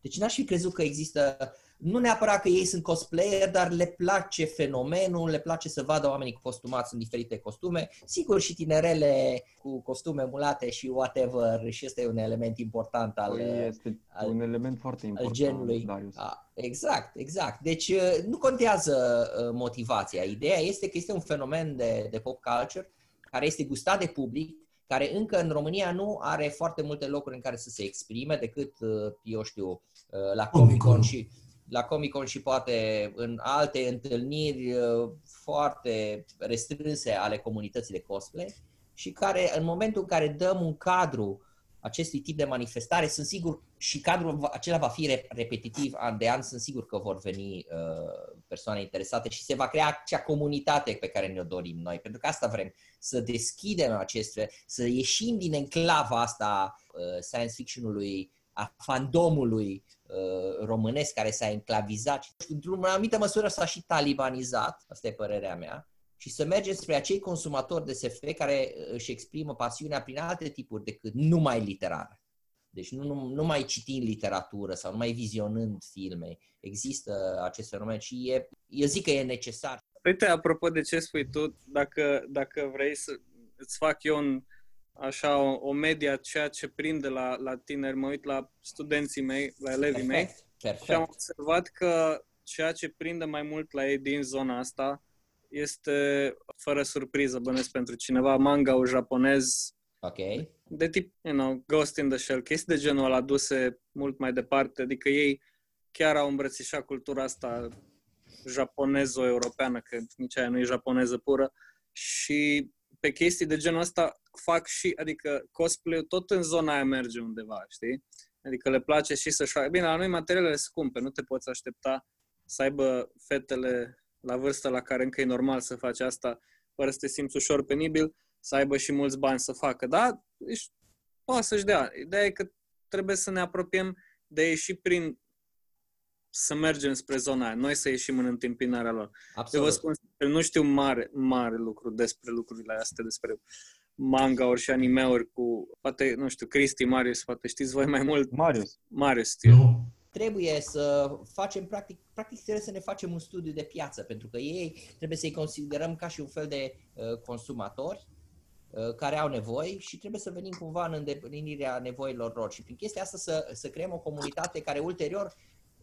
Deci 0.00 0.18
n-aș 0.18 0.34
fi 0.34 0.44
crezut 0.44 0.72
că 0.72 0.82
există 0.82 1.36
nu 1.82 1.98
neapărat 1.98 2.40
că 2.42 2.48
ei 2.48 2.64
sunt 2.64 2.82
cosplayer, 2.82 3.50
dar 3.50 3.70
le 3.70 3.86
place 3.86 4.44
fenomenul, 4.44 5.28
le 5.30 5.38
place 5.38 5.68
să 5.68 5.82
vadă 5.82 6.08
oamenii 6.08 6.38
costumați 6.42 6.92
în 6.92 6.98
diferite 6.98 7.38
costume. 7.38 7.88
Sigur 8.04 8.40
și 8.40 8.54
tinerele 8.54 9.42
cu 9.58 9.80
costume 9.80 10.24
mulate 10.30 10.70
și 10.70 10.86
whatever 10.86 11.70
și 11.72 11.84
este 11.84 12.06
un 12.06 12.16
element 12.16 12.58
important 12.58 13.18
al, 13.18 13.30
Păi 13.30 13.66
este 13.68 13.98
al- 14.08 14.28
un 14.28 14.40
element 14.40 14.78
foarte 14.78 15.00
al 15.02 15.08
important. 15.08 15.36
genului. 15.36 15.80
Darius. 15.84 16.16
A, 16.16 16.50
exact, 16.54 17.16
exact. 17.16 17.60
Deci 17.60 17.88
uh, 17.88 18.18
nu 18.26 18.38
contează 18.38 19.26
uh, 19.38 19.50
motivația. 19.54 20.22
Ideea 20.22 20.58
este 20.58 20.88
că 20.88 20.98
este 20.98 21.12
un 21.12 21.20
fenomen 21.20 21.76
de, 21.76 22.08
de 22.10 22.18
pop 22.18 22.40
culture 22.42 22.90
care 23.20 23.46
este 23.46 23.64
gustat 23.64 23.98
de 24.00 24.06
public, 24.06 24.56
care 24.86 25.16
încă 25.16 25.40
în 25.40 25.48
România 25.50 25.92
nu 25.92 26.18
are 26.20 26.48
foarte 26.48 26.82
multe 26.82 27.06
locuri 27.06 27.34
în 27.34 27.40
care 27.40 27.56
să 27.56 27.68
se 27.70 27.82
exprime 27.82 28.36
decât, 28.36 28.72
uh, 28.80 29.12
eu 29.22 29.42
știu, 29.42 29.68
uh, 29.70 30.34
la 30.34 30.46
Comic 30.48 30.78
Con 30.78 30.90
Comic-Con. 30.90 31.02
și 31.02 31.28
la 31.72 31.82
Comic 31.84 32.12
Con 32.12 32.26
și 32.26 32.42
poate 32.42 33.12
în 33.16 33.38
alte 33.42 33.88
întâlniri 33.88 34.72
uh, 34.72 35.10
foarte 35.24 36.24
restrânse 36.38 37.12
ale 37.12 37.38
comunității 37.38 37.94
de 37.94 38.00
cosplay 38.00 38.54
și 38.94 39.12
care 39.12 39.58
în 39.58 39.64
momentul 39.64 40.00
în 40.00 40.06
care 40.06 40.28
dăm 40.28 40.60
un 40.60 40.76
cadru 40.76 41.40
acestui 41.80 42.20
tip 42.20 42.36
de 42.36 42.44
manifestare, 42.44 43.08
sunt 43.08 43.26
sigur 43.26 43.62
și 43.76 44.00
cadrul 44.00 44.36
va- 44.36 44.50
acela 44.52 44.78
va 44.78 44.88
fi 44.88 45.06
re- 45.06 45.26
repetitiv 45.28 45.92
an 45.96 46.18
de 46.18 46.30
an, 46.30 46.42
sunt 46.42 46.60
sigur 46.60 46.86
că 46.86 46.98
vor 46.98 47.18
veni 47.18 47.54
uh, 47.56 48.36
persoane 48.46 48.80
interesate 48.80 49.28
și 49.28 49.42
se 49.42 49.54
va 49.54 49.68
crea 49.68 50.00
acea 50.02 50.22
comunitate 50.22 50.96
pe 51.00 51.08
care 51.08 51.26
ne-o 51.26 51.44
dorim 51.44 51.78
noi, 51.78 51.98
pentru 51.98 52.20
că 52.20 52.26
asta 52.26 52.46
vrem, 52.46 52.74
să 52.98 53.20
deschidem 53.20 53.92
aceste, 53.92 54.50
să 54.66 54.86
ieșim 54.86 55.38
din 55.38 55.52
enclava 55.52 56.20
asta 56.20 56.76
uh, 56.92 57.20
science 57.20 57.52
fiction-ului, 57.54 58.32
a 58.52 58.74
fandomului 58.78 59.84
uh, 60.02 60.66
românesc 60.66 61.14
care 61.14 61.30
s-a 61.30 61.50
enclavizat 61.50 62.22
și 62.22 62.30
într-o 62.48 62.78
anumită 62.82 63.18
măsură 63.18 63.48
s-a 63.48 63.64
și 63.64 63.82
talibanizat, 63.82 64.84
asta 64.88 65.06
e 65.06 65.12
părerea 65.12 65.56
mea, 65.56 65.88
și 66.16 66.30
să 66.30 66.44
mergem 66.44 66.74
spre 66.74 66.94
acei 66.94 67.18
consumatori 67.18 67.84
de 67.84 67.92
SF 67.92 68.32
care 68.36 68.74
uh, 68.76 68.92
își 68.92 69.10
exprimă 69.10 69.54
pasiunea 69.54 70.02
prin 70.02 70.18
alte 70.18 70.48
tipuri 70.48 70.84
decât 70.84 71.12
numai 71.14 71.60
literară. 71.60 72.20
Deci 72.74 72.92
nu, 72.92 73.04
nu, 73.04 73.26
nu 73.26 73.44
mai 73.44 73.64
citind 73.64 74.02
literatură 74.02 74.74
sau 74.74 74.90
nu 74.90 74.96
mai 74.96 75.12
vizionând 75.12 75.82
filme. 75.92 76.38
Există 76.60 77.40
acest 77.44 77.68
fenomen 77.68 77.98
și 77.98 78.30
e, 78.30 78.48
eu 78.66 78.86
zic 78.86 79.04
că 79.04 79.10
e 79.10 79.22
necesar. 79.22 79.84
Uite, 80.04 80.26
apropo 80.26 80.68
de 80.68 80.80
ce 80.80 80.98
spui 80.98 81.30
tu, 81.30 81.56
dacă, 81.66 82.24
dacă 82.28 82.70
vrei 82.72 82.96
să 82.96 83.12
îți 83.56 83.76
fac 83.76 84.02
eu 84.02 84.16
un, 84.16 84.44
așa 84.92 85.36
o, 85.38 85.68
o 85.68 85.72
medie 85.72 86.08
a 86.08 86.16
ceea 86.16 86.48
ce 86.48 86.68
prinde 86.68 87.08
la, 87.08 87.36
la 87.36 87.56
tineri, 87.56 87.96
mă 87.96 88.08
uit 88.08 88.24
la 88.24 88.50
studenții 88.60 89.22
mei, 89.22 89.54
la 89.58 89.72
elevii 89.72 90.06
mei 90.06 90.24
Perfect, 90.24 90.56
și 90.58 90.68
am 90.68 90.76
perfect. 90.98 91.10
observat 91.10 91.66
că 91.68 92.24
ceea 92.42 92.72
ce 92.72 92.88
prinde 92.88 93.24
mai 93.24 93.42
mult 93.42 93.72
la 93.72 93.88
ei 93.88 93.98
din 93.98 94.22
zona 94.22 94.58
asta 94.58 95.04
este, 95.48 96.34
fără 96.56 96.82
surpriză, 96.82 97.38
bănesc 97.38 97.70
pentru 97.70 97.94
cineva, 97.94 98.36
manga 98.36 98.84
japonez 98.86 99.74
Ok. 100.04 100.16
de 100.64 100.88
tip, 100.88 101.14
you 101.20 101.34
know, 101.34 101.62
Ghost 101.66 101.96
in 101.96 102.08
the 102.08 102.18
Shell, 102.18 102.42
chestii 102.42 102.74
de 102.74 102.80
genul 102.80 103.04
ăla 103.04 103.16
aduse 103.16 103.80
mult 103.92 104.18
mai 104.18 104.32
departe, 104.32 104.82
adică 104.82 105.08
ei 105.08 105.42
chiar 105.90 106.16
au 106.16 106.28
îmbrățișat 106.28 106.84
cultura 106.84 107.22
asta 107.22 107.68
japonezo-europeană, 108.48 109.80
că 109.80 109.98
nici 110.16 110.36
aia 110.38 110.48
nu 110.48 110.58
e 110.58 110.62
japoneză 110.62 111.18
pură, 111.18 111.52
și 111.92 112.70
pe 113.00 113.12
chestii 113.12 113.46
de 113.46 113.56
genul 113.56 113.80
ăsta 113.80 114.20
fac 114.38 114.66
și, 114.66 114.92
adică 114.96 115.48
cosplay 115.50 116.04
tot 116.08 116.30
în 116.30 116.42
zona 116.42 116.72
aia 116.72 116.84
merge 116.84 117.20
undeva, 117.20 117.64
știi? 117.68 118.04
Adică 118.42 118.70
le 118.70 118.80
place 118.80 119.14
și 119.14 119.30
să-și 119.30 119.52
facă. 119.52 119.68
Bine, 119.68 119.84
la 119.84 119.96
noi 119.96 120.08
materialele 120.08 120.56
scumpe, 120.56 121.00
nu 121.00 121.10
te 121.10 121.22
poți 121.22 121.48
aștepta 121.48 122.06
să 122.44 122.62
aibă 122.62 123.12
fetele 123.18 124.02
la 124.20 124.36
vârstă 124.36 124.68
la 124.68 124.82
care 124.82 125.02
încă 125.02 125.20
e 125.20 125.24
normal 125.24 125.60
să 125.60 125.76
faci 125.76 126.00
asta, 126.00 126.38
fără 126.74 126.90
să 126.90 126.98
te 126.98 127.06
simți 127.06 127.36
ușor 127.36 127.64
penibil, 127.64 128.14
să 128.40 128.54
aibă 128.54 128.76
și 128.76 128.92
mulți 128.92 129.18
bani 129.18 129.40
să 129.40 129.52
facă. 129.52 129.86
Da, 129.86 130.24
deci, 130.36 130.70
poate 131.24 131.42
să-și 131.42 131.64
dea. 131.64 131.90
Ideea 132.00 132.24
e 132.24 132.30
că 132.30 132.50
trebuie 132.88 133.16
să 133.16 133.30
ne 133.30 133.40
apropiem 133.40 133.96
de 134.26 134.48
ei 134.48 134.56
și 134.56 134.74
prin 134.74 135.20
să 136.34 136.54
mergem 136.54 136.92
spre 136.92 137.16
zona 137.16 137.46
aia, 137.46 137.54
noi 137.54 137.74
să 137.74 137.88
ieșim 137.88 138.18
în 138.18 138.24
întâmpinarea 138.24 138.92
lor. 138.92 139.04
Eu 139.04 139.10
vă 139.34 139.40
Absolut. 139.40 139.72
spun, 139.72 139.94
sincer, 139.94 140.28
nu 140.36 140.40
știu 140.42 140.62
mare, 140.62 141.10
mare 141.12 141.56
lucru 141.56 141.90
despre 141.90 142.30
lucrurile 142.30 142.74
astea, 142.74 143.04
despre 143.04 143.36
manga-uri 144.04 144.60
și 144.60 144.70
anime-uri 144.70 145.32
cu, 145.32 145.68
poate, 145.80 146.14
nu 146.16 146.28
știu, 146.28 146.46
Cristi, 146.46 146.84
Marius, 146.84 147.24
poate 147.24 147.48
știți 147.48 147.72
voi 147.72 147.86
mai 147.86 148.02
mult. 148.02 148.30
Marius, 148.30 148.78
Marius 148.88 149.30
știu. 149.30 149.54
Nu? 149.54 149.92
trebuie 150.12 150.60
să 150.60 151.16
facem, 151.32 151.66
practic, 151.66 151.98
practic 152.14 152.42
trebuie 152.42 152.64
să 152.64 152.70
ne 152.70 152.78
facem 152.78 153.12
un 153.12 153.18
studiu 153.18 153.52
de 153.52 153.62
piață, 153.62 154.02
pentru 154.02 154.28
că 154.28 154.38
ei 154.38 154.94
trebuie 154.96 155.18
să-i 155.18 155.30
considerăm 155.30 155.96
ca 155.96 156.08
și 156.08 156.20
un 156.20 156.26
fel 156.26 156.46
de 156.46 156.74
uh, 156.94 157.18
consumatori 157.18 158.06
uh, 158.70 158.94
care 158.94 159.16
au 159.16 159.28
nevoi 159.28 159.76
și 159.78 159.98
trebuie 159.98 160.20
să 160.20 160.30
venim 160.30 160.52
cumva 160.58 160.86
în 160.86 160.92
îndeplinirea 160.92 161.78
nevoilor 161.78 162.36
lor. 162.36 162.52
Și 162.52 162.62
prin 162.62 162.76
chestia 162.76 163.02
asta 163.02 163.16
să, 163.16 163.48
să 163.52 163.68
creăm 163.68 163.92
o 163.92 163.98
comunitate 163.98 164.60
care 164.60 164.78
ulterior, 164.78 165.34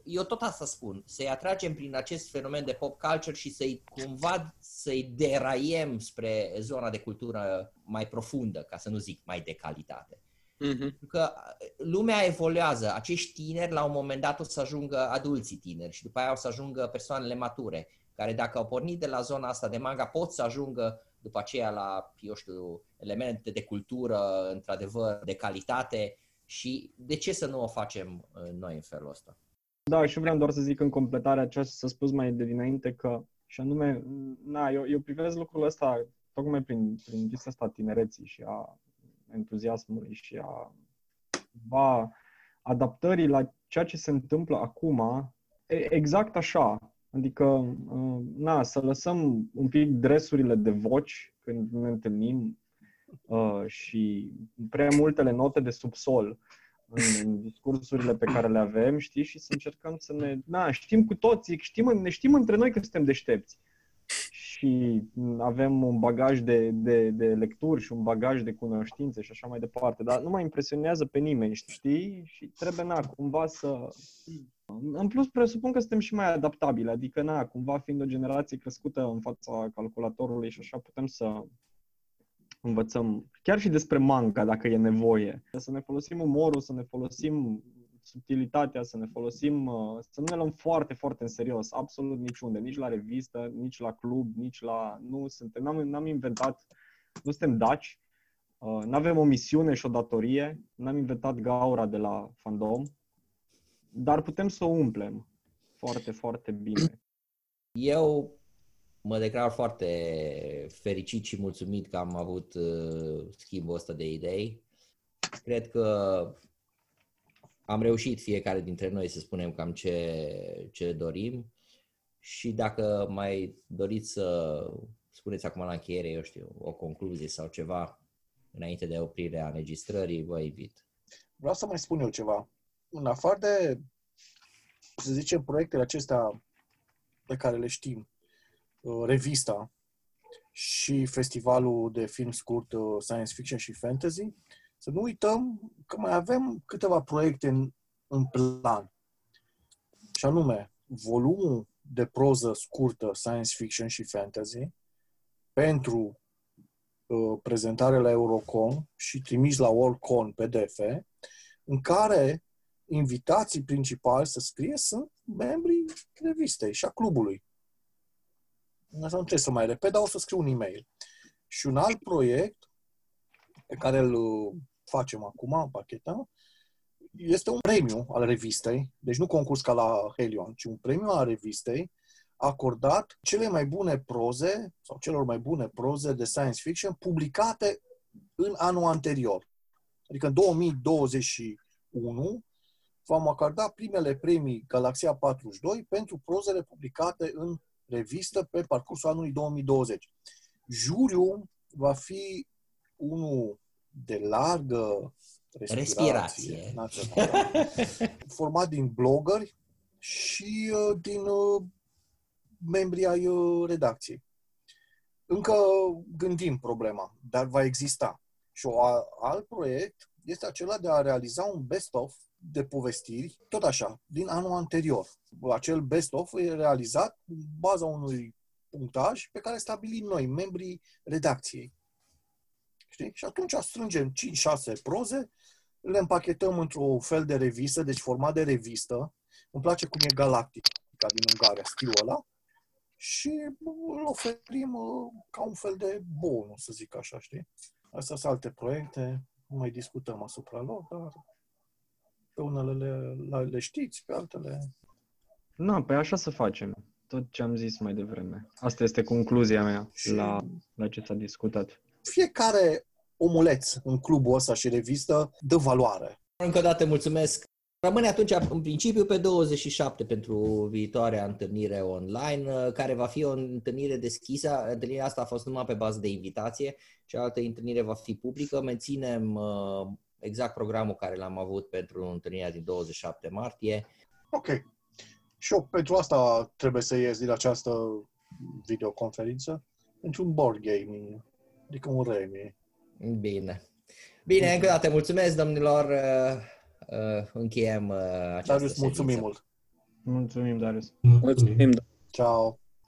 eu 0.04 0.24
tot 0.24 0.42
asta 0.42 0.66
spun, 0.66 1.04
să-i 1.06 1.30
atragem 1.30 1.74
prin 1.74 1.96
acest 1.96 2.30
fenomen 2.30 2.66
de 2.66 2.74
pop 2.74 3.00
culture 3.00 3.36
și 3.36 3.50
să-i 3.50 3.84
cumva 3.92 4.56
să-i 4.60 5.04
deraiem 5.04 6.00
spre 6.00 6.56
zona 6.60 6.90
de 6.90 7.00
cultură 7.00 7.74
mai 7.84 8.08
profundă, 8.08 8.64
ca 8.64 8.78
să 8.78 8.90
nu 8.90 8.98
zic 8.98 9.22
mai 9.24 9.42
de 9.42 9.54
calitate. 9.54 10.22
Mhm. 10.58 10.78
Pentru 10.78 11.06
că 11.08 11.34
lumea 11.78 12.26
evoluează. 12.26 12.94
Acești 12.94 13.34
tineri, 13.34 13.72
la 13.72 13.84
un 13.84 13.92
moment 13.92 14.22
dat, 14.22 14.40
o 14.40 14.44
să 14.44 14.60
ajungă 14.60 14.98
adulții 14.98 15.58
tineri 15.58 15.94
și 15.94 16.04
după 16.04 16.20
aia 16.20 16.32
o 16.32 16.36
să 16.36 16.48
ajungă 16.48 16.88
persoanele 16.88 17.36
mature, 17.36 17.88
care 18.16 18.34
dacă 18.34 18.58
au 18.58 18.68
pornit 18.68 19.00
de 19.00 19.08
la 19.08 19.22
zona 19.22 19.48
asta 19.48 19.68
de 19.68 19.78
manga, 19.78 20.06
pot 20.06 20.32
să 20.32 20.42
ajungă 20.42 21.02
după 21.20 21.40
aceea 21.40 21.70
la, 21.70 22.14
eu 22.20 22.34
știu, 22.34 22.82
elemente 22.98 23.52
de 23.52 23.64
cultură, 23.64 24.50
într-adevăr, 24.52 25.22
de 25.24 25.36
calitate 25.36 26.18
și 26.46 26.94
de 26.96 27.16
ce 27.16 27.34
să 27.34 27.46
nu 27.46 27.62
o 27.62 27.68
facem 27.68 28.28
uh, 28.34 28.52
noi 28.52 28.76
în 28.76 28.82
felul 28.82 29.10
ăsta? 29.10 29.38
Da, 29.90 30.06
și 30.06 30.20
vreau 30.20 30.38
doar 30.38 30.50
să 30.50 30.62
zic 30.62 30.80
în 30.80 30.90
completarea 30.90 31.48
ceea 31.48 31.64
ce 31.64 31.70
s-a 31.70 31.88
spus 31.88 32.12
mai 32.12 32.32
de 32.32 32.44
dinainte 32.44 32.94
că, 32.94 33.24
și 33.46 33.62
anume, 33.62 34.04
na, 34.46 34.70
eu, 34.70 34.88
eu 34.88 35.00
privesc 35.00 35.38
lucrul 35.38 35.64
ăsta 35.64 36.06
tocmai 36.34 36.62
prin, 36.62 36.96
prin 37.06 37.30
chestia 37.30 37.52
asta 37.52 37.66
a 37.66 37.70
tinereții 37.70 38.26
și 38.26 38.44
a 38.46 38.80
entuziasmului 39.34 40.14
și 40.14 40.40
a 40.44 40.76
va 41.68 42.10
adaptării 42.62 43.28
la 43.28 43.54
ceea 43.68 43.84
ce 43.84 43.98
se 43.98 44.12
întâmplă 44.12 44.58
acum, 44.58 45.32
e- 45.68 45.94
exact 45.94 46.36
așa. 46.36 46.78
Adică, 47.12 47.46
uh, 47.46 48.22
na, 48.38 48.64
să 48.64 48.80
lăsăm 48.80 49.50
un 49.54 49.68
pic 49.68 49.90
dresurile 49.90 50.56
de 50.56 50.72
voci 50.72 51.34
când 51.44 51.72
ne 51.72 51.90
întâlnim 51.90 52.60
uh, 53.22 53.64
și 53.66 54.32
prea 54.70 54.90
multele 54.96 55.32
note 55.32 55.60
de 55.60 55.70
subsol 55.70 56.38
în, 56.90 57.04
în 57.24 57.42
discursurile 57.42 58.16
pe 58.16 58.26
care 58.26 58.48
le 58.48 58.60
avem, 58.60 58.98
știi, 58.98 59.24
și 59.24 59.40
să 59.40 59.48
încercăm 59.52 59.96
să 59.98 60.14
ne... 60.14 60.38
Na, 60.46 60.72
știm 60.72 61.06
cu 61.06 61.16
toții, 61.16 61.58
știm, 61.62 61.86
ne 62.02 62.10
știm 62.10 62.34
între 62.34 62.56
noi 62.56 62.72
că 62.72 62.80
suntem 62.80 63.04
deștepți 63.04 63.60
și 64.60 65.02
avem 65.40 65.84
un 65.84 66.00
bagaj 66.00 66.40
de, 66.40 66.70
de, 66.70 67.10
de 67.10 67.26
lecturi 67.26 67.82
și 67.82 67.92
un 67.92 68.04
bagaj 68.04 68.42
de 68.42 68.54
cunoștințe 68.54 69.22
și 69.22 69.32
așa 69.32 69.48
mai 69.48 69.60
departe, 69.60 70.04
dar 70.04 70.22
nu 70.22 70.30
mai 70.30 70.42
impresionează 70.42 71.06
pe 71.06 71.20
nimeni, 71.20 71.56
știi? 71.56 72.22
Și 72.26 72.46
trebuie, 72.46 72.86
na, 72.86 73.00
cumva 73.00 73.46
să... 73.46 73.88
În 74.94 75.08
plus, 75.08 75.28
presupun 75.28 75.72
că 75.72 75.80
suntem 75.80 76.00
și 76.00 76.14
mai 76.14 76.34
adaptabili, 76.34 76.90
adică, 76.90 77.22
na, 77.22 77.46
cumva 77.46 77.80
fiind 77.80 78.02
o 78.02 78.06
generație 78.06 78.58
crescută 78.58 79.02
în 79.02 79.20
fața 79.20 79.70
calculatorului 79.76 80.50
și 80.50 80.60
așa, 80.60 80.78
putem 80.78 81.06
să 81.06 81.44
învățăm 82.62 83.30
chiar 83.42 83.60
și 83.60 83.70
despre 83.70 83.98
manga, 83.98 84.46
dacă 84.46 84.68
e 84.68 84.78
nevoie. 84.78 85.44
Să 85.58 85.72
ne 85.72 85.80
folosim 85.80 86.22
umorul, 86.22 86.62
să 86.62 86.74
ne 86.74 86.82
folosim 86.82 87.64
subtilitatea, 88.02 88.84
să 88.84 88.98
ne 88.98 89.06
folosim, 89.06 89.66
uh, 89.66 89.98
să 90.10 90.22
nu 90.22 90.26
ne 90.30 90.36
luăm 90.36 90.52
foarte, 90.52 90.94
foarte 90.94 91.24
în 91.24 91.30
serios, 91.30 91.72
absolut 91.72 92.20
niciunde, 92.20 92.60
nici 92.60 92.78
la 92.78 92.88
revistă, 92.88 93.52
nici 93.56 93.80
la 93.80 93.94
club, 93.94 94.36
nici 94.36 94.62
la... 94.62 94.98
Nu 95.10 95.28
suntem, 95.28 95.64
n-am, 95.64 95.76
n-am 95.76 96.06
inventat, 96.06 96.68
nu 97.24 97.32
suntem 97.32 97.58
daci, 97.58 98.00
nu 98.60 98.96
avem 98.96 99.18
o 99.18 99.24
misiune 99.24 99.74
și 99.74 99.86
o 99.86 99.90
datorie, 99.90 100.60
n-am 100.76 100.98
inventat 100.98 101.36
gaura 101.36 101.86
de 101.86 101.98
la 101.98 102.32
fandom, 102.36 102.84
dar 103.90 104.22
putem 104.22 104.48
să 104.48 104.64
o 104.64 104.68
umplem 104.68 105.28
foarte, 105.72 106.12
foarte 106.12 106.52
bine. 106.52 107.02
Eu 107.72 108.39
mă 109.02 109.20
declar 109.20 109.52
foarte 109.52 110.68
fericit 110.70 111.24
și 111.24 111.42
mulțumit 111.42 111.88
că 111.88 111.98
am 111.98 112.16
avut 112.16 112.54
uh, 112.54 113.26
schimbul 113.38 113.76
ăsta 113.76 113.94
de 113.94 114.08
idei. 114.08 114.64
Cred 115.44 115.70
că 115.70 116.36
am 117.62 117.82
reușit 117.82 118.22
fiecare 118.22 118.62
dintre 118.62 118.90
noi 118.90 119.08
să 119.08 119.20
spunem 119.20 119.54
cam 119.54 119.74
ce, 119.74 120.70
ce 120.72 120.94
dorim 120.94 121.54
și 122.20 122.52
dacă 122.52 123.08
mai 123.10 123.56
doriți 123.68 124.12
să 124.12 124.66
spuneți 125.10 125.46
acum 125.46 125.62
la 125.62 125.72
încheiere, 125.72 126.10
eu 126.10 126.22
știu, 126.22 126.56
o 126.58 126.74
concluzie 126.74 127.28
sau 127.28 127.48
ceva 127.48 128.00
înainte 128.52 128.86
de 128.86 129.00
oprirea 129.00 129.48
înregistrării, 129.48 130.24
vă 130.24 130.40
invit. 130.40 130.86
Vreau 131.36 131.54
să 131.54 131.66
mai 131.66 131.80
spun 131.80 132.00
eu 132.00 132.10
ceva. 132.10 132.50
În 132.90 133.06
afară 133.06 133.38
de 133.40 133.80
să 134.96 135.14
zicem, 135.14 135.44
proiectele 135.44 135.82
acestea 135.82 136.42
pe 137.26 137.36
care 137.36 137.58
le 137.58 137.68
știm, 137.68 137.98
uh, 137.98 138.09
revista 139.06 139.72
și 140.52 141.06
festivalul 141.06 141.92
de 141.92 142.06
film 142.06 142.32
scurt 142.32 142.72
uh, 142.72 142.82
science 143.00 143.34
fiction 143.34 143.58
și 143.58 143.74
fantasy, 143.74 144.34
să 144.78 144.90
nu 144.90 145.02
uităm 145.02 145.72
că 145.86 145.98
mai 145.98 146.14
avem 146.14 146.64
câteva 146.66 147.02
proiecte 147.02 147.48
în, 147.48 147.72
în 148.08 148.26
plan. 148.26 148.92
Și 150.18 150.26
anume, 150.26 150.72
volumul 150.86 151.68
de 151.82 152.06
proză 152.06 152.54
scurtă 152.54 153.10
science 153.14 153.56
fiction 153.56 153.88
și 153.88 154.04
fantasy 154.04 154.70
pentru 155.54 156.20
uh, 157.06 157.40
prezentare 157.44 158.00
la 158.00 158.10
Eurocon 158.10 158.90
și 158.96 159.22
trimis 159.22 159.58
la 159.58 159.70
Worldcon 159.70 160.32
PDF, 160.32 160.80
în 161.64 161.82
care 161.82 162.44
invitații 162.86 163.64
principali 163.64 164.28
să 164.28 164.40
scrie 164.40 164.78
sunt 164.78 165.12
membrii 165.24 165.86
revistei 166.14 166.74
și 166.74 166.86
a 166.86 166.90
clubului. 166.90 167.44
Asta 168.94 169.18
nu 169.18 169.24
trebuie 169.24 169.40
să 169.40 169.52
mai 169.52 169.66
repet, 169.66 169.92
dar 169.92 170.02
o 170.02 170.08
să 170.08 170.18
scriu 170.18 170.40
un 170.40 170.48
e-mail. 170.48 170.88
Și 171.48 171.68
un 171.68 171.78
alt 171.78 172.04
proiect 172.04 172.70
pe 173.66 173.76
care 173.76 173.98
îl 173.98 174.14
uh, 174.14 174.56
facem 174.84 175.24
acum, 175.24 175.54
împachetăm, 175.54 176.30
este 177.12 177.50
un 177.50 177.60
premiu 177.60 178.06
al 178.10 178.26
revistei, 178.26 178.94
deci 179.00 179.18
nu 179.18 179.28
concurs 179.28 179.62
ca 179.62 179.74
la 179.74 180.14
Helion, 180.18 180.54
ci 180.54 180.64
un 180.64 180.78
premiu 180.78 181.08
al 181.08 181.26
revistei 181.26 181.92
acordat 182.36 183.18
cele 183.22 183.48
mai 183.48 183.66
bune 183.66 184.00
proze 184.00 184.74
sau 184.82 184.98
celor 185.00 185.24
mai 185.24 185.40
bune 185.40 185.68
proze 185.68 186.14
de 186.14 186.26
science 186.26 186.62
fiction 186.62 186.94
publicate 186.94 187.82
în 188.36 188.54
anul 188.58 188.84
anterior. 188.84 189.48
Adică 190.10 190.28
în 190.28 190.34
2021 190.34 192.44
vom 193.06 193.28
acorda 193.28 193.68
primele 193.68 194.16
premii 194.16 194.64
Galaxia 194.68 195.16
42 195.16 195.86
pentru 195.90 196.22
prozele 196.26 196.64
publicate 196.64 197.32
în 197.34 197.58
revistă 197.90 198.44
pe 198.44 198.62
parcursul 198.62 199.10
anului 199.10 199.32
2020. 199.32 200.10
Juriul 200.68 201.44
va 201.68 201.94
fi 201.94 202.48
unul 202.96 203.60
de 204.06 204.18
largă 204.18 205.14
respirație, 205.52 206.56
respirație. 206.56 208.18
format 208.38 208.70
din 208.70 208.88
blogări 208.88 209.56
și 209.98 210.72
uh, 210.74 210.98
din 211.02 211.22
uh, 211.22 211.64
membrii 212.66 213.06
ai 213.06 213.28
uh, 213.28 213.70
redacției. 213.70 214.24
Încă 215.26 215.54
gândim 216.18 216.58
problema, 216.58 217.16
dar 217.30 217.46
va 217.46 217.64
exista. 217.64 218.22
Și 218.52 218.66
un 218.66 218.74
alt 219.22 219.48
proiect 219.48 220.10
este 220.24 220.46
acela 220.46 220.78
de 220.78 220.90
a 220.90 221.02
realiza 221.02 221.44
un 221.44 221.66
best-of 221.66 222.16
de 222.42 222.64
povestiri, 222.64 223.40
tot 223.50 223.64
așa, 223.64 224.02
din 224.06 224.28
anul 224.28 224.52
anterior. 224.52 225.08
Acel 225.52 225.82
best-of 225.82 226.34
e 226.34 226.54
realizat 226.54 227.20
în 227.28 227.38
baza 227.60 227.86
unui 227.86 228.36
punctaj 228.70 229.30
pe 229.32 229.40
care 229.40 229.58
stabilim 229.58 230.06
noi, 230.06 230.26
membrii 230.26 230.82
redacției. 231.04 231.74
Știi? 232.90 233.12
Și 233.14 233.26
atunci 233.26 233.54
strângem 233.60 234.12
5-6 234.78 234.82
proze, 234.84 235.32
le 235.80 235.98
împachetăm 235.98 236.60
într-o 236.60 237.00
fel 237.00 237.26
de 237.26 237.36
revistă, 237.36 237.84
deci 237.84 238.00
format 238.00 238.34
de 238.34 238.44
revistă. 238.44 239.14
Îmi 239.52 239.64
place 239.64 239.86
cum 239.86 240.02
e 240.10 240.14
Galactica 240.14 241.08
din 241.08 241.24
Ungaria, 241.34 241.64
stilul 241.64 241.94
ăla. 242.02 242.26
Și 242.96 243.30
îl 243.88 244.06
oferim 244.06 244.74
uh, 244.74 245.12
ca 245.30 245.42
un 245.42 245.54
fel 245.54 245.76
de 245.78 246.02
bonus, 246.20 246.64
să 246.64 246.72
zic 246.74 246.96
așa, 246.96 247.20
știi? 247.20 247.48
Astea 247.92 248.16
sunt 248.16 248.32
alte 248.32 248.52
proiecte, 248.52 249.24
nu 249.46 249.58
mai 249.58 249.70
discutăm 249.70 250.24
asupra 250.24 250.62
lor, 250.62 250.86
dar 250.90 251.12
pe 252.40 252.46
unele 252.46 252.86
le, 253.30 253.44
le 253.44 253.60
știți, 253.60 254.04
pe 254.06 254.14
altele... 254.14 254.60
Nu, 255.56 255.74
pe 255.74 255.82
păi 255.82 255.96
așa 255.96 256.16
să 256.16 256.30
facem. 256.30 256.74
Tot 257.08 257.24
ce 257.32 257.42
am 257.42 257.56
zis 257.56 257.80
mai 257.80 257.94
devreme. 257.94 258.48
Asta 258.56 258.84
este 258.84 259.04
concluzia 259.04 259.64
mea 259.64 259.90
și... 259.94 260.12
la, 260.12 260.40
la 260.74 260.88
ce 260.88 261.02
s-a 261.02 261.14
discutat. 261.14 261.82
Fiecare 262.02 262.86
omuleț 263.18 263.76
în 263.84 263.98
clubul 263.98 264.36
ăsta 264.36 264.54
și 264.54 264.70
revistă 264.70 265.32
dă 265.40 265.58
valoare. 265.58 266.22
Încă 266.36 266.58
o 266.58 266.62
dată 266.62 266.86
mulțumesc. 266.86 267.46
Rămâne 267.80 268.08
atunci, 268.08 268.32
în 268.50 268.62
principiu, 268.62 269.06
pe 269.06 269.18
27 269.18 270.06
pentru 270.06 270.68
viitoarea 270.72 271.26
întâlnire 271.26 271.82
online, 271.82 272.72
care 272.74 272.94
va 272.94 273.08
fi 273.08 273.24
o 273.24 273.32
întâlnire 273.32 273.98
deschisă. 273.98 274.66
Întâlnirea 274.70 275.06
asta 275.06 275.22
a 275.22 275.26
fost 275.26 275.46
numai 275.46 275.66
pe 275.66 275.74
bază 275.74 276.00
de 276.00 276.08
invitație, 276.08 276.76
cealaltă 277.06 277.40
întâlnire 277.40 277.82
va 277.82 277.94
fi 277.94 278.16
publică. 278.16 278.62
Menținem 278.62 279.36
uh, 279.36 279.88
exact 280.20 280.54
programul 280.54 280.96
care 280.96 281.16
l-am 281.16 281.38
avut 281.38 281.70
pentru 281.70 282.06
întâlnirea 282.06 282.52
din 282.52 282.64
27 282.64 283.30
martie. 283.30 283.86
Ok. 284.30 284.48
Și 285.38 285.54
eu 285.54 285.68
pentru 285.72 285.96
asta 285.96 286.52
trebuie 286.56 286.82
să 286.82 286.96
ies 286.96 287.20
din 287.20 287.30
această 287.30 287.72
videoconferință 288.66 289.64
pentru 290.02 290.24
un 290.24 290.34
board 290.34 290.60
game, 290.60 291.26
adică 291.68 291.90
un 291.90 292.04
remi. 292.04 292.56
Bine. 293.20 293.62
Bine, 294.26 294.54
încă 294.54 294.66
o 294.66 294.70
dată 294.70 294.90
mulțumesc, 294.90 295.36
domnilor. 295.36 295.86
Uh, 295.86 296.42
uh, 296.88 297.28
încheiem 297.34 297.90
uh, 297.90 297.98
această 298.36 298.54
Darius, 298.54 298.78
mulțumim 298.80 299.20
mult. 299.20 299.46
Mulțumim, 300.04 300.58
Darius. 300.58 300.94
Mulțumim. 301.02 301.72
Ciao. 302.10 302.60